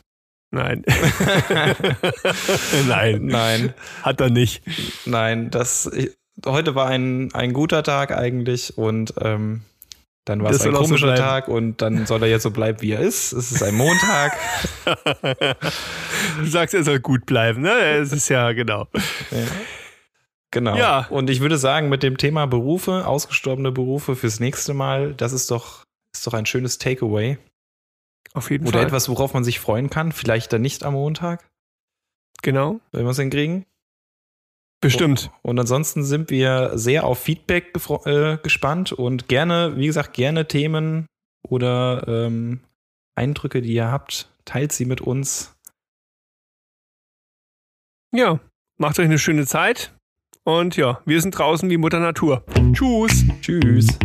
[0.51, 0.85] Nein.
[2.89, 3.75] Nein, Nein.
[4.03, 4.63] hat er nicht.
[5.07, 5.51] Nein.
[5.51, 6.11] Das, ich,
[6.45, 9.63] heute war ein, ein guter Tag eigentlich und ähm,
[10.25, 11.21] dann war Das es ein so komischer bleiben.
[11.21, 13.33] Tag und dann soll er jetzt so bleiben, wie er ist.
[13.33, 14.37] Es ist ein Montag.
[16.39, 17.73] Du sagst, er soll gut bleiben, ne?
[17.97, 18.87] Es ist ja genau.
[19.31, 19.39] Ja.
[20.53, 20.77] Genau.
[20.77, 21.07] Ja.
[21.11, 25.51] Und ich würde sagen, mit dem Thema Berufe, ausgestorbene Berufe fürs nächste Mal, das ist
[25.51, 27.39] doch, ist doch ein schönes Takeaway.
[28.33, 28.87] Auf jeden Oder Fall.
[28.87, 30.13] etwas, worauf man sich freuen kann.
[30.13, 31.49] Vielleicht dann nicht am Montag,
[32.43, 32.81] Genau.
[32.93, 33.67] wenn wir es hinkriegen.
[34.81, 35.31] Bestimmt.
[35.43, 37.73] Und ansonsten sind wir sehr auf Feedback
[38.07, 41.07] äh, gespannt und gerne, wie gesagt, gerne Themen
[41.47, 42.61] oder ähm,
[43.15, 45.55] Eindrücke, die ihr habt, teilt sie mit uns.
[48.15, 48.41] Ja.
[48.79, 49.95] Macht euch eine schöne Zeit.
[50.45, 52.43] Und ja, wir sind draußen wie Mutter Natur.
[52.73, 53.25] Tschüss.
[53.43, 53.99] Tschüss.